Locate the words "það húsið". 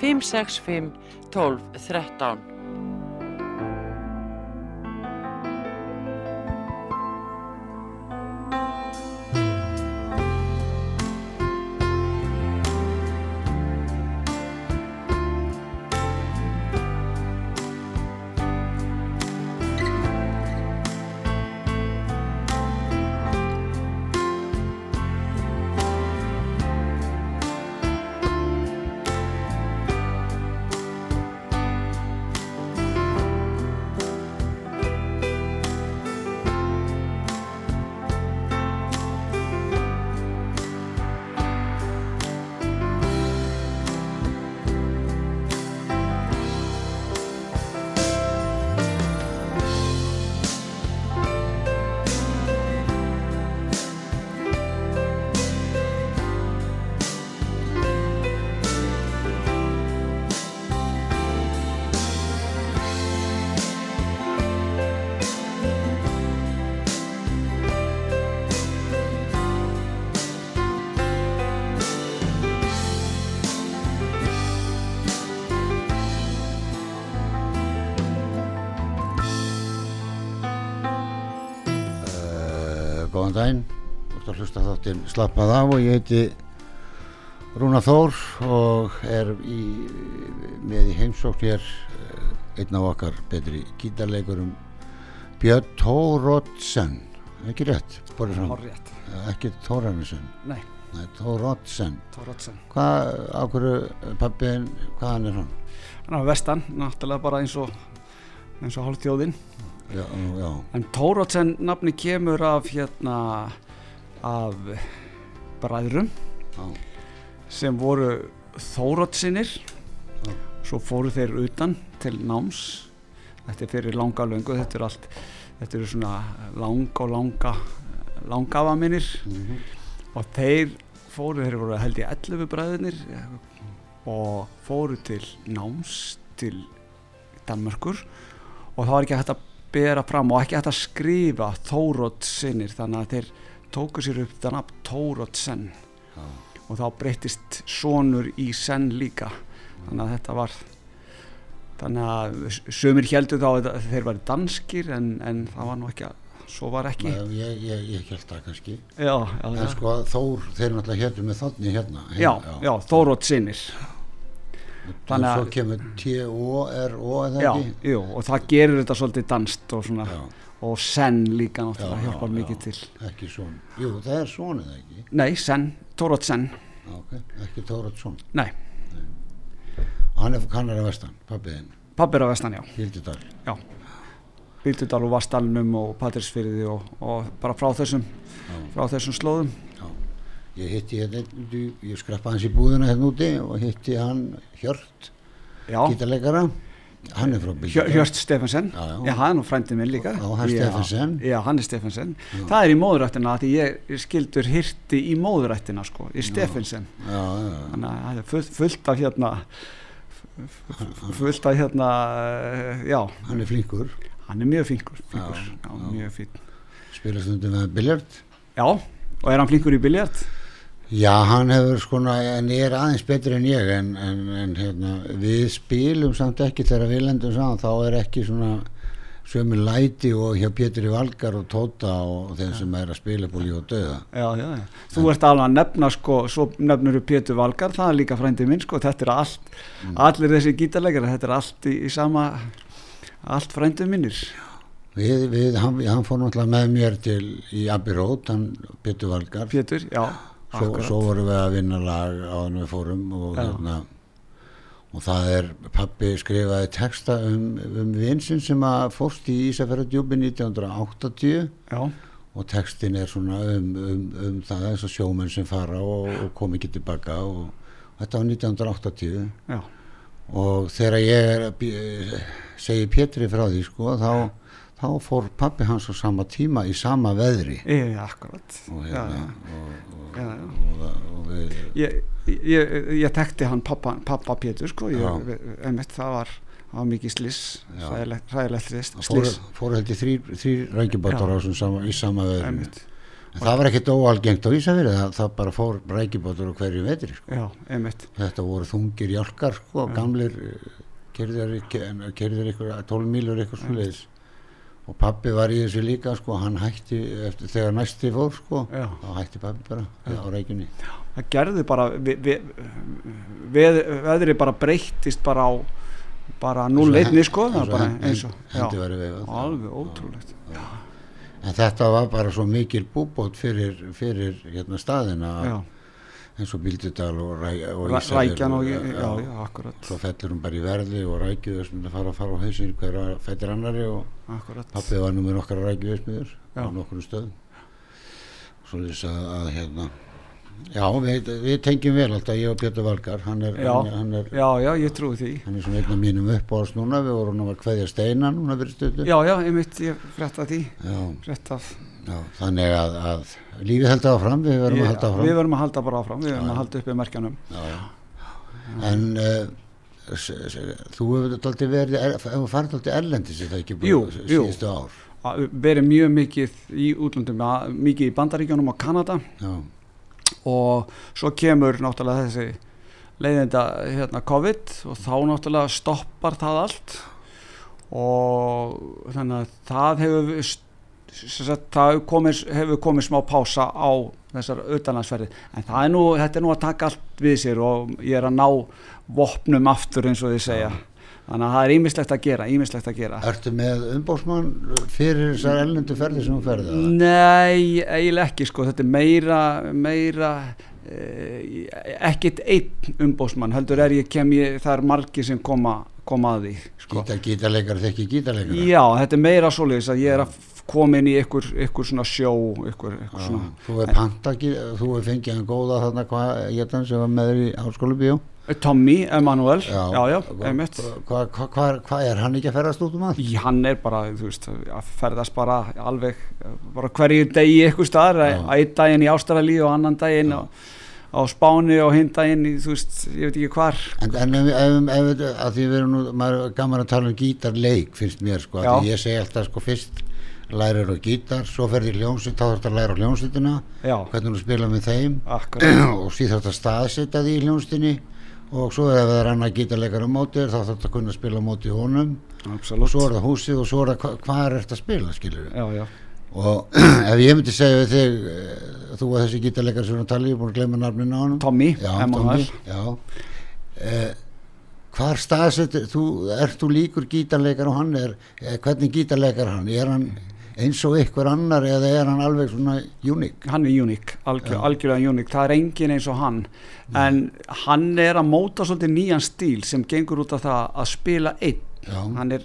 453.14-453.60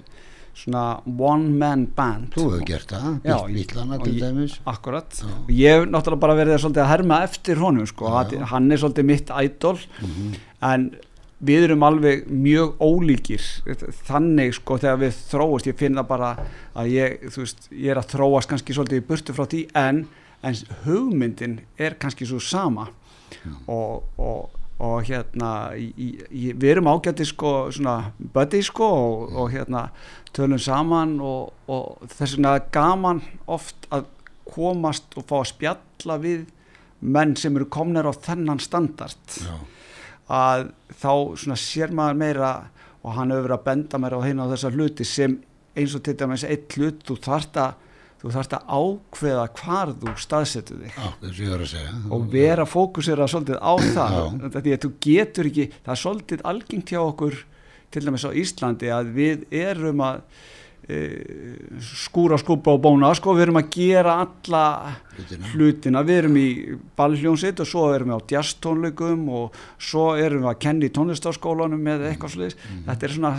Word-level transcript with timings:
svona 0.55 0.83
one 1.05 1.49
man 1.59 1.85
band. 1.95 2.31
Þú 2.35 2.45
hefur 2.49 2.67
gert 2.69 2.93
það 2.93 3.17
Já, 3.27 3.37
Bítlana 3.51 3.97
og 3.99 4.05
til 4.07 4.19
dæmis. 4.21 4.59
Akkurat, 4.65 5.17
Já. 5.19 5.27
og 5.31 5.49
ég 5.51 5.75
hef 5.75 5.89
náttúrulega 5.91 6.23
bara 6.25 6.37
verið 6.39 6.61
svolítið 6.63 6.83
að 6.85 6.91
herma 6.93 7.23
eftir 7.27 7.59
honum 7.61 7.89
sko, 7.89 8.07
Já, 8.13 8.31
já. 8.39 8.45
hann 8.53 8.71
er 8.71 8.77
svolítið 8.77 9.05
mitt 9.11 9.29
idol. 9.43 9.77
Mhm. 10.01 10.35
en 10.65 10.89
við 11.45 11.63
erum 11.67 11.83
alveg 11.83 12.27
mjög 12.31 12.77
ólíkir. 12.79 13.43
Þannig 14.07 14.53
sko 14.55 14.77
þegar 14.81 14.99
við 15.03 15.17
þróast 15.29 15.67
ég 15.67 15.77
finna 15.77 16.03
bara 16.07 16.37
að 16.75 16.91
ég, 16.95 17.17
veist, 17.35 17.67
ég 17.71 17.91
er 17.91 17.99
að 18.01 18.15
þróast 18.15 18.49
kannski 18.49 18.73
svolítið 18.73 19.01
í 19.01 19.05
burtu 19.05 19.35
frá 19.35 19.45
því 19.45 19.65
en, 19.75 20.07
en 20.41 20.55
hugmyndin 20.85 21.59
er 21.77 21.97
kannski 21.99 22.25
svo 22.25 22.39
sama. 22.39 22.87
Og, 23.67 24.03
og, 24.17 24.49
og 24.83 25.05
hérna 25.07 25.49
í, 25.79 25.87
í, 25.95 26.49
við 26.51 26.73
erum 26.73 26.89
ágætti 26.91 27.27
sko 27.27 27.53
svona 27.71 28.11
buddy 28.33 28.59
sko 28.65 28.89
og, 28.91 29.37
og 29.39 29.53
hérna 29.53 29.85
tölum 30.35 30.59
saman 30.59 31.15
og, 31.23 31.53
og 31.71 32.09
þess 32.11 32.35
vegna 32.35 32.57
er 32.57 32.67
gaman 32.75 33.21
oft 33.47 33.87
að 33.95 34.09
komast 34.45 35.15
og 35.15 35.25
fá 35.29 35.37
að 35.39 35.49
spjalla 35.53 36.19
við 36.21 36.43
menn 37.05 37.35
sem 37.39 37.55
eru 37.55 37.67
komnir 37.71 38.07
á 38.07 38.13
þennan 38.13 38.61
standard. 38.63 39.39
Já, 39.39 39.55
að 40.25 40.69
þá 40.89 41.11
svona 41.37 41.57
sér 41.59 41.93
maður 41.95 42.19
meira 42.21 42.51
og 43.05 43.15
hann 43.15 43.31
hefur 43.31 43.47
verið 43.47 43.57
að 43.59 43.65
benda 43.69 44.01
mér 44.01 44.17
á 44.17 44.25
hérna 44.25 44.47
á 44.49 44.51
þessa 44.53 44.71
hluti 44.73 45.07
sem 45.07 45.39
eins 45.75 45.95
og 45.95 46.03
til 46.05 46.15
dæmis 46.17 46.45
eitt 46.47 46.75
hlut 46.75 47.03
þú 47.05 47.17
þarft 47.21 47.59
að 47.61 47.81
þú 48.21 48.31
þarft 48.33 48.55
að 48.57 48.69
ákveða 48.79 49.45
hvar 49.59 49.93
þú 50.01 50.15
staðsetur 50.23 50.81
þig. 50.83 50.95
Já, 50.95 51.09
og 52.15 52.27
vera 52.33 52.65
fókusera 52.69 53.27
svolítið 53.29 53.59
á 53.61 53.73
það. 53.95 54.19
Því 54.55 54.75
að 54.75 54.81
þú 54.85 54.91
getur 55.07 55.51
ekki 55.51 55.69
það 55.75 55.93
er 55.95 56.01
svolítið 56.01 56.45
algengt 56.51 56.93
hjá 56.95 57.01
okkur 57.03 57.39
til 57.93 58.05
dæmis 58.05 58.25
á 58.27 58.31
Íslandi 58.35 58.91
að 58.91 59.11
við 59.15 59.45
erum 59.55 60.03
að 60.03 60.21
e, 60.89 60.99
skúra, 61.85 62.37
skúpa 62.41 62.73
og 62.75 62.81
bóna 62.83 63.11
sko, 63.17 63.35
við 63.37 63.47
erum 63.47 63.59
að 63.61 63.69
gera 63.75 64.17
alla 64.25 64.65
Hlutina. 65.15 65.51
hlutina, 65.53 66.03
við 66.05 66.21
erum 66.23 66.39
í 66.41 66.47
ballhljónsitt 66.97 67.61
og 67.63 67.69
svo 67.69 67.85
erum 67.95 68.13
við 68.13 68.19
á 68.19 68.27
jazztónleikum 68.35 69.27
og 69.41 69.59
svo 69.77 70.07
erum 70.19 70.45
við 70.45 70.51
að 70.51 70.63
kenna 70.67 70.89
í 70.89 70.93
tónlistarskólanum 70.97 71.93
eða 71.95 72.11
eitthvað 72.11 72.35
sliðis 72.35 72.59
þetta 72.89 73.07
er 73.07 73.15
svona 73.15 73.33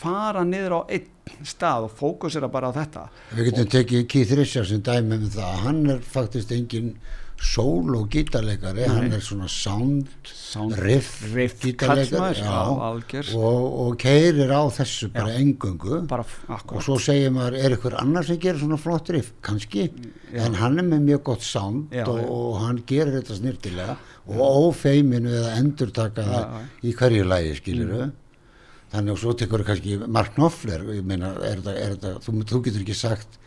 fara 0.00 0.44
niður 0.48 0.76
á 0.76 0.80
einn 0.88 1.46
stað 1.46 1.86
og 1.88 1.96
fókusera 2.00 2.48
bara 2.50 2.72
á 2.72 2.78
þetta. 2.80 3.06
Við 3.36 3.50
getum 3.50 3.68
tekið 3.76 4.06
Keith 4.10 4.36
Richards 4.38 4.72
sem 4.74 4.82
dæmi 4.82 5.20
um 5.20 5.28
það, 5.30 5.58
hann 5.64 5.82
er 5.94 6.00
faktist 6.02 6.50
engin 6.56 6.94
sól 7.40 7.94
og 7.96 8.10
gítarleikari. 8.12 8.82
Hann 8.84 9.14
er 9.16 9.22
svona 9.24 9.46
sound, 9.48 10.10
Sound- 10.28 10.74
riff, 10.82 11.22
riff 11.32 11.54
gítarleikari 11.62 12.34
já, 12.36 12.44
já, 12.44 13.36
og, 13.38 13.62
og 13.86 13.94
keirir 14.02 14.50
á 14.52 14.60
þessu 14.76 15.08
bara 15.14 15.32
engöngu 15.38 16.02
bara 16.10 16.26
f- 16.26 16.42
akkurat. 16.52 16.76
Og 16.76 16.84
svo 16.84 16.98
segir 17.00 17.32
maður, 17.32 17.56
er 17.64 17.76
ykkur 17.78 17.96
annar 18.02 18.26
sem 18.28 18.36
gerir 18.42 18.60
svona 18.60 18.76
flott 18.76 19.08
riff, 19.14 19.32
kannski. 19.40 19.86
En 20.34 20.58
hann 20.60 20.76
er 20.82 20.84
með 20.90 21.06
mjög 21.08 21.22
gott 21.30 21.42
sound 21.46 21.94
Já, 21.96 22.04
og, 22.04 22.18
já. 22.20 22.28
og 22.28 22.60
hann 22.66 22.82
gerir 22.86 23.16
þetta 23.22 23.38
snirtilega 23.40 23.96
og 24.30 24.42
ófeiminu 24.74 25.32
eða 25.40 25.54
endurtaka 25.62 26.22
það 26.28 26.44
já. 26.44 26.66
í 26.84 26.92
hverju 27.00 27.24
lagi 27.30 27.54
skilur 27.62 27.94
þannig 28.90 29.14
og 29.14 29.20
svo 29.22 29.34
tekur 29.38 29.64
kannski 29.66 29.98
Mark 30.06 30.34
Knopfler 30.34 30.84
meina, 31.06 31.34
er 31.46 31.60
þetta, 31.62 31.76
er 31.76 31.94
þetta, 31.96 32.12
þú, 32.24 32.36
þú 32.50 32.62
getur 32.66 32.84
ekki 32.84 32.98
sagt 32.98 33.38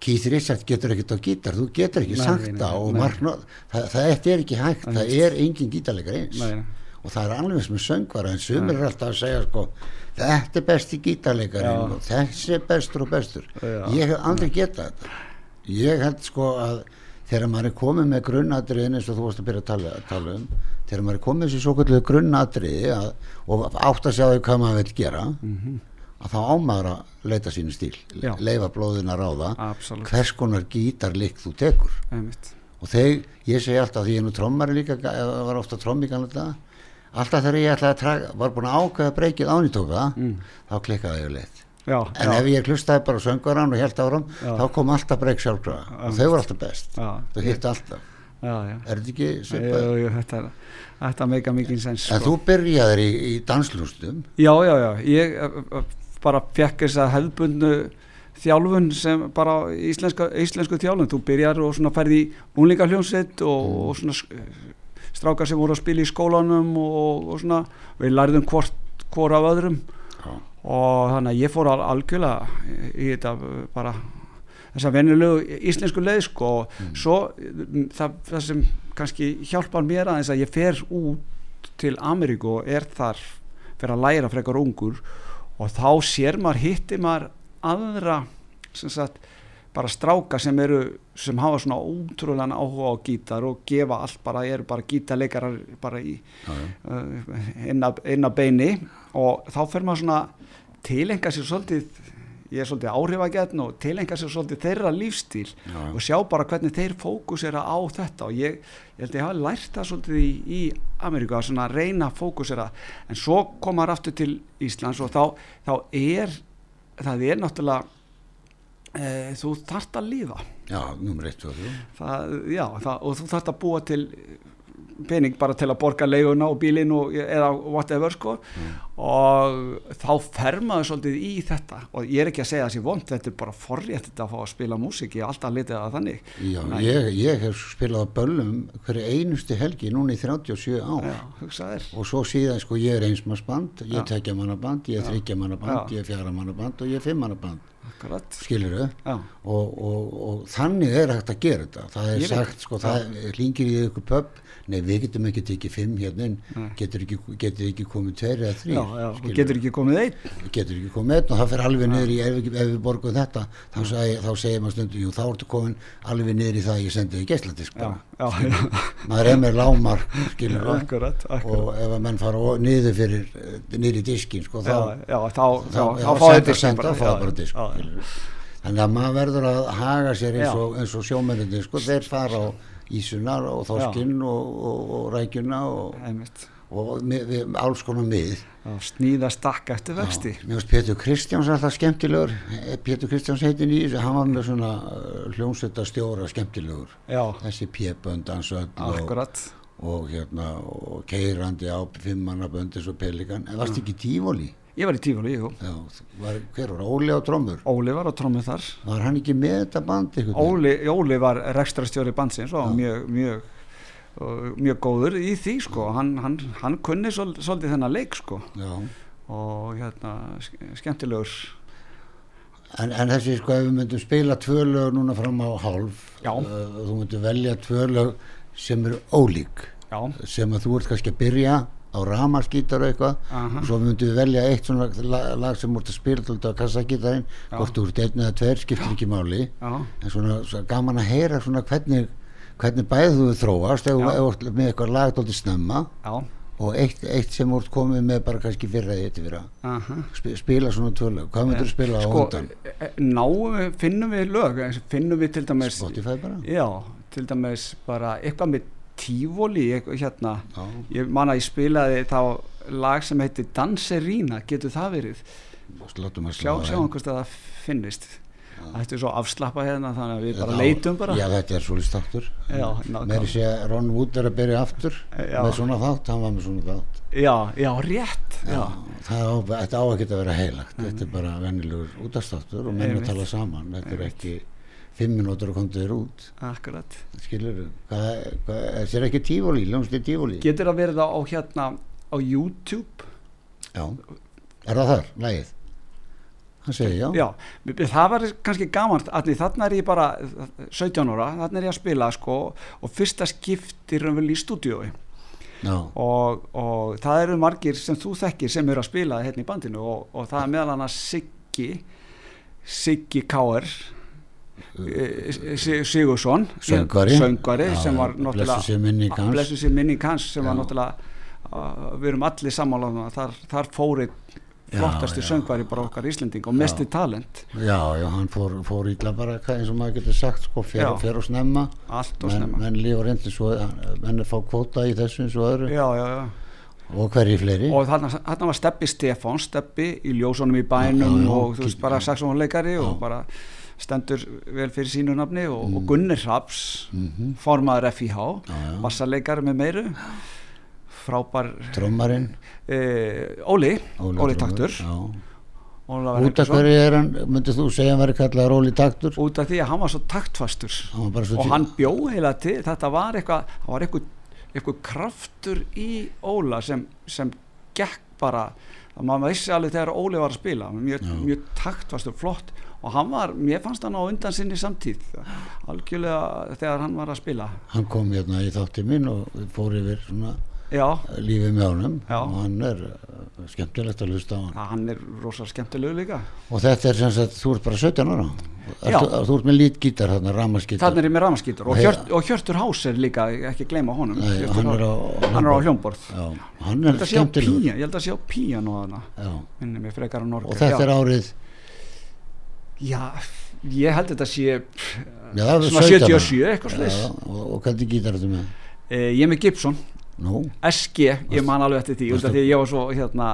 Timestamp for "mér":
79.86-80.10, 190.44-190.58, 373.36-373.60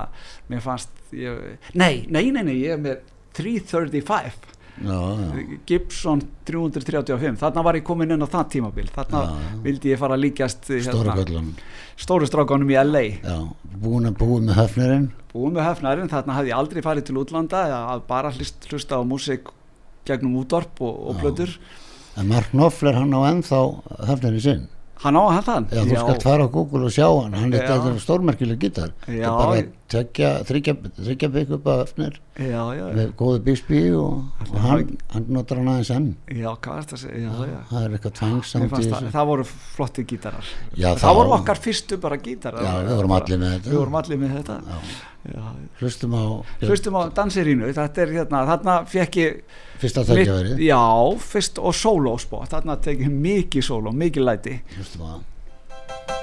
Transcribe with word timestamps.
mér 0.51 0.65
fannst 0.65 0.91
ég, 1.15 1.57
nei, 1.79 2.05
nei, 2.11 2.27
nei, 2.35 2.43
nei, 2.43 2.57
ég 2.65 2.75
er 2.75 2.83
með 2.83 3.01
335 3.39 4.53
já, 4.83 4.99
já, 4.99 5.59
Gibson 5.69 6.21
335 6.49 7.39
þarna 7.41 7.65
var 7.65 7.79
ég 7.79 7.87
komin 7.87 8.13
inn 8.13 8.27
á 8.27 8.29
það 8.29 8.51
tímabil. 8.57 8.89
Þarna 8.93 9.23
Já, 9.25 9.55
vildi 9.65 9.93
ég 9.95 10.01
fara 10.03 10.19
að 10.19 10.25
líkjast 10.27 10.71
eh, 10.75 10.83
hérna, 10.85 11.45
stóru 11.97 12.29
strákanum 12.29 12.75
í 12.75 12.77
LA 12.83 13.05
já, 13.23 13.39
búin 13.81 14.11
að 14.11 14.19
búið 14.21 14.51
með 14.51 14.61
höfnirinn 14.61 15.09
búið 15.37 15.57
með 15.57 15.69
hefnarinn, 15.69 16.13
þarna 16.13 16.37
hafði 16.39 16.53
ég 16.53 16.61
aldrei 16.61 16.85
farið 16.85 17.09
til 17.09 17.19
útlanda 17.21 17.65
að 17.77 18.07
bara 18.09 18.33
hlust, 18.35 18.69
hlusta 18.71 19.01
á 19.01 19.03
músík 19.07 19.51
gegnum 20.07 20.39
útdorp 20.43 20.81
og, 20.81 20.95
og 21.11 21.19
Já. 21.19 21.21
plötur. 21.25 21.59
En 22.17 22.31
Mark 22.31 22.49
Knopfler 22.55 22.97
hann 22.97 23.13
á 23.13 23.21
ennþá 23.29 23.61
höfnirinn 24.09 24.45
sinn? 24.45 24.65
Hann 25.03 25.19
á 25.21 25.23
hann. 25.29 25.45
Þann 25.45 25.67
Já, 25.69 25.83
þú 25.85 25.99
skalt 26.01 26.25
fara 26.25 26.47
á 26.49 26.55
Google 26.55 26.89
og 26.89 26.95
sjá 26.95 27.07
hann, 27.11 27.35
hann 27.37 27.53
er 27.53 27.67
er 27.69 27.99
stórmerkileg 28.01 28.63
gítar. 28.63 28.95
Já, 29.05 29.29
þryggja, 29.93 30.31
þryggja 30.99 31.29
bygg 31.33 31.53
upp 31.57 31.67
að 31.71 31.83
öfnir 31.85 32.17
já, 32.43 32.63
já, 32.75 32.85
með 32.97 33.11
góðu 33.19 33.43
Bixby 33.47 33.83
og, 33.95 34.23
og 34.49 34.57
hann 34.65 34.89
hann, 35.13 35.27
notar 35.37 35.61
hann 35.61 35.71
aðeins 35.73 35.91
enn. 35.95 36.09
Já, 36.27 36.49
hvað 36.65 36.79
er 36.81 36.87
þetta 36.87 36.97
að 36.97 37.03
segja? 37.03 37.35
Það 37.71 37.85
er 37.87 37.97
eitthvað 37.99 38.15
tvangsamt 38.21 38.75
það, 38.77 39.11
það 39.15 39.29
voru 39.31 39.45
flotti 39.51 40.07
gítarar. 40.11 40.51
Það, 40.75 41.03
þá- 41.03 41.15
voru 41.21 41.37
okkar 41.39 41.63
fyrstu 41.67 42.01
bara 42.03 42.19
gítarar. 42.23 42.67
Já, 42.67 42.73
við 42.89 42.97
vorum 43.01 43.15
allir 43.19 43.43
með 43.43 43.55
þetta. 43.57 43.77
Vorum 43.77 44.01
allir 44.03 44.21
með 44.25 44.35
þetta. 44.41 44.59
Hlustum 45.81 46.13
á 46.15 46.25
hlustum 46.63 46.99
á 46.99 47.03
dansirínu 47.15 47.71
þetta 47.75 48.05
er 48.05 48.13
hérna, 48.15 48.43
þarna 48.47 48.77
fekk 48.91 49.17
ég 49.19 49.41
fyrsta 49.83 50.05
tækjaverið 50.07 50.63
já, 50.63 50.83
fyrst 51.19 51.59
og 51.59 51.75
sóló 51.75 52.15
spó 52.23 52.45
þarna 52.47 52.79
tekið 52.83 53.11
mikið 53.11 53.67
sóló, 53.67 53.95
mikið 53.95 54.29
læti. 54.31 54.61
Hlustum 54.77 55.03
á. 55.03 55.15
það 55.19 56.16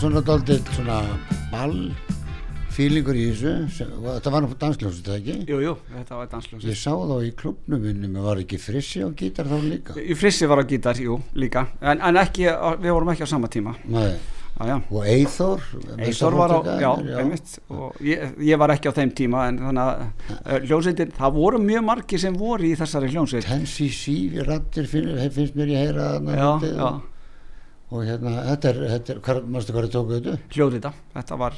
svona 0.00 0.22
daldið 0.24 0.72
svona 0.72 0.96
ball 1.50 1.76
fílingur 2.70 3.18
í 3.18 3.26
þessu 3.34 3.52
þetta 4.00 4.32
var 4.32 4.44
náttúrulega 4.46 4.60
dansljósið 4.62 5.00
þetta 5.04 5.16
ekki? 5.18 5.34
Jú, 5.50 5.58
jú, 5.64 5.74
þetta 5.92 6.20
var 6.20 6.30
dansljósið 6.32 6.70
ég 6.70 6.78
sá 6.80 6.92
þá 6.94 7.14
í 7.26 7.30
klubnum 7.36 7.84
minni 7.84 8.08
mér 8.08 8.28
var 8.30 8.40
ekki 8.40 8.60
frissi 8.62 9.02
á 9.04 9.08
gítar 9.12 9.50
þá 9.50 9.56
líka? 9.66 9.96
Í 10.00 10.16
frissi 10.16 10.48
var 10.48 10.62
á 10.62 10.64
gítar, 10.70 11.00
jú, 11.02 11.18
líka. 11.36 11.66
En, 11.82 12.00
en 12.00 12.20
ekki, 12.22 12.46
við 12.80 12.94
vorum 12.94 13.12
ekki 13.12 13.28
á 13.28 13.32
sama 13.34 13.50
tíma. 13.52 13.76
Nei. 13.90 14.14
Já 14.60 14.74
og 14.76 15.04
Eithor 15.08 15.62
Eithor 15.96 16.34
var 16.36 16.52
á, 16.52 16.58
já, 16.82 16.90
einmitt. 17.20 17.54
Og 17.72 18.00
ég, 18.04 18.34
ég 18.44 18.60
var 18.60 18.74
ekki 18.74 18.90
á 18.92 18.96
þeim 18.96 19.12
tíma 19.16 19.46
en 19.48 19.60
þannig 19.62 19.84
að 19.84 20.02
uh, 20.02 20.56
hljómsveitin, 20.66 21.14
það 21.16 21.38
voru 21.38 21.60
mjög 21.64 21.86
margir 21.86 22.20
sem 22.20 22.36
voru 22.36 22.68
í 22.68 22.74
þessari 22.76 23.08
hljómsveit. 23.14 23.46
Tensi 23.48 23.88
sífi 23.94 24.44
rattir 24.44 24.88
finn, 24.90 25.14
finnst 25.32 25.56
mér 25.56 25.72
ég 25.72 25.86
heyra 25.86 26.10
Já, 26.20 26.50
já, 26.66 26.90
og, 27.90 28.04
hérna, 28.06 28.36
þetta 28.52 28.68
er, 28.74 28.82
þetta 28.94 29.14
er 29.16 29.22
hvað, 29.26 29.40
mástu 29.56 29.74
hvað 29.74 29.86
er 29.88 29.94
tókuð 29.96 30.20
þetta? 30.20 30.36
hljóðrita 30.54 30.92
þetta 31.16 31.40
var 31.40 31.56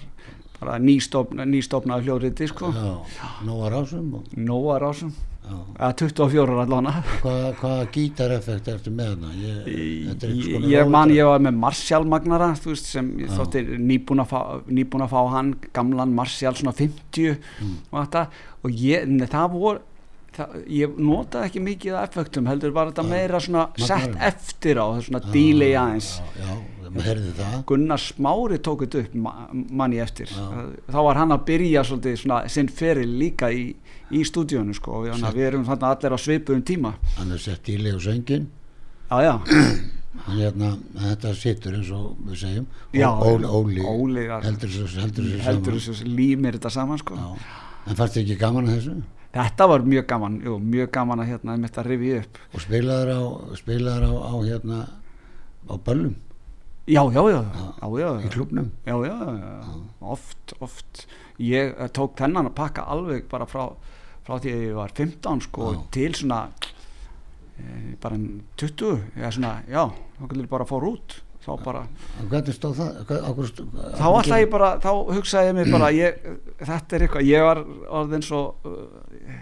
bara 0.63 0.79
nýstofna, 0.79 1.45
nýstofnað 1.51 2.05
hljóðriti 2.07 2.47
sko, 2.53 2.71
Já, 2.77 3.29
Nóa 3.49 3.69
Rásum 3.73 4.13
og, 4.21 4.29
Nóa 4.39 4.77
Rásum 4.79 5.11
já. 5.43 5.57
eða 5.75 5.93
24 5.99 6.61
allana 6.63 6.93
Hvað, 7.19 7.49
hvaða 7.59 7.89
gítareffekt 7.97 8.69
ertu 8.71 8.93
með 8.95 9.11
hana? 9.17 9.33
Ég, 9.35 9.67
Ég, 9.67 10.23
konar 10.55 10.69
ég 10.71 10.93
man 10.95 11.11
ég 11.17 11.27
var 11.27 11.43
með 11.43 11.59
Marshall 11.65 12.07
Magnara 12.07 12.53
þú 12.63 12.71
veist 12.77 12.87
sem 12.95 13.11
ég 13.25 13.35
þótti 13.35 13.65
nýbúin 13.83 14.23
að 14.23 14.31
fá, 14.31 15.11
fá 15.11 15.21
hann 15.35 15.55
gamlan 15.75 16.15
Marshall 16.15 16.55
svona 16.61 16.77
50 16.79 17.41
Mm. 17.63 17.75
og 17.91 17.99
þetta 18.07 18.23
og 18.63 18.71
ég, 18.87 19.11
það 19.35 19.51
voru 19.59 19.81
það, 20.37 20.57
ég 20.73 20.99
notaði 20.99 21.49
ekki 21.51 21.63
mikið 21.65 21.97
af 21.99 22.09
effektum 22.11 22.47
heldur 22.51 22.73
bara 22.77 22.93
þetta 22.93 23.05
meira 23.09 23.41
svona 23.43 23.67
sett 23.79 24.17
eftir 24.29 24.81
á 24.81 24.87
svona 25.05 25.21
delay 25.33 25.75
aðeins. 25.79 26.15
Já, 26.39 26.53
já, 26.53 27.63
Gunnar 27.67 28.01
Smári 28.01 28.59
tók 28.61 28.83
þetta 28.85 29.01
upp 29.07 29.15
ma- 29.15 29.49
mann 29.53 29.95
ég 29.97 30.03
eftir. 30.05 30.29
Þá 30.93 30.99
var 31.07 31.17
hann 31.23 31.33
að 31.33 31.45
byrja 31.49 31.85
svolítið 31.89 32.19
svona 32.21 32.43
sinn 32.53 32.69
feril 32.69 33.09
líka 33.21 33.49
í, 33.53 33.71
í 34.13 34.25
stúdíónu 34.29 34.75
sko 34.77 34.99
og 35.01 35.09
við 35.33 35.47
erum 35.47 35.65
þarna 35.69 35.95
allir 35.95 36.17
á 36.17 36.19
svipuðum 36.21 36.65
tíma. 36.69 36.95
Hann 37.17 37.33
er 37.33 37.41
sett 37.41 37.69
leg 37.69 37.95
og 37.97 38.05
söngin 38.05 38.49
já 39.13 39.21
já, 39.25 39.35
hérna, 40.29 40.75
þetta 41.01 41.33
situr 41.37 41.75
eins 41.79 41.91
og 41.93 42.17
við 42.29 42.39
segjum. 42.43 42.67
Já, 42.93 43.09
Óli, 43.09 43.45
Óli, 43.49 43.81
Óli 43.85 44.27
heldur 44.29 45.77
þessu 45.79 46.05
límir 46.09 46.57
þetta 46.59 46.71
saman 46.73 47.01
sko. 47.01 47.17
Já. 47.17 47.37
en 47.87 47.97
fannst 47.99 48.15
þið 48.17 48.23
ekki 48.23 48.39
gaman 48.41 48.69
að 48.69 48.77
þessu 48.79 48.97
Þetta 49.33 49.67
var 49.71 49.87
mjög 49.89 50.05
gaman, 50.11 50.35
jú, 50.45 50.59
mjög 50.61 50.91
gaman 50.93 51.23
að 51.23 51.31
hérna 51.31 51.55
mitt 51.61 51.79
að 51.81 51.89
rifja 51.89 52.19
upp. 52.21 52.39
og 52.53 52.65
spilaður 52.67 53.13
á 53.17 53.21
spilaður 53.57 54.05
á, 54.05 54.13
á 54.29 54.35
hérna 54.45 54.79
á 55.65 55.75
böllum? 55.87 56.15
Já, 56.91 57.03
já, 57.15 57.23
já, 57.31 57.41
já, 57.81 57.89
já, 58.03 58.09
í 58.27 58.29
klubnum 58.35 58.71
já, 58.85 58.97
já, 59.07 59.15
já, 59.15 59.33
já, 59.39 59.75
oft, 60.01 60.55
oft. 60.61 61.07
Ég 61.39 61.73
eh, 61.79 61.89
tók 61.95 62.17
þennan 62.19 62.51
að 62.51 62.57
pakka 62.59 62.85
alveg 62.91 63.29
bara 63.31 63.47
frá, 63.49 63.71
frá 64.27 64.37
því 64.37 64.53
að 64.53 64.65
ég 64.67 64.77
var 64.77 64.95
15 64.99 65.45
sko 65.47 65.69
til 65.95 66.11
svona 66.19 66.41
e, 67.57 67.95
bara 68.03 68.19
en 68.19 68.43
20, 68.61 68.99
eða 69.15 69.31
svona, 69.33 69.53
já, 69.71 69.87
þá 70.19 70.25
getur 70.27 70.51
bara 70.51 70.67
að 70.67 70.73
fór 70.75 70.89
út, 70.91 71.17
þá 71.43 71.53
bara, 71.65 71.83
þá 73.99 74.05
alltaf 74.09 74.43
ég 74.43 74.51
bara, 74.53 74.73
þá 74.83 74.91
hugsaði 75.17 75.49
ég 75.51 75.57
mig 75.59 75.73
bara, 75.73 75.91
ég, 75.97 76.27
þetta 76.63 76.97
er 76.99 77.07
eitthvað, 77.07 77.31
ég 77.31 77.47
var 77.49 77.63
orðin 78.01 78.27
svo 78.27 78.43
uh, 78.69 79.39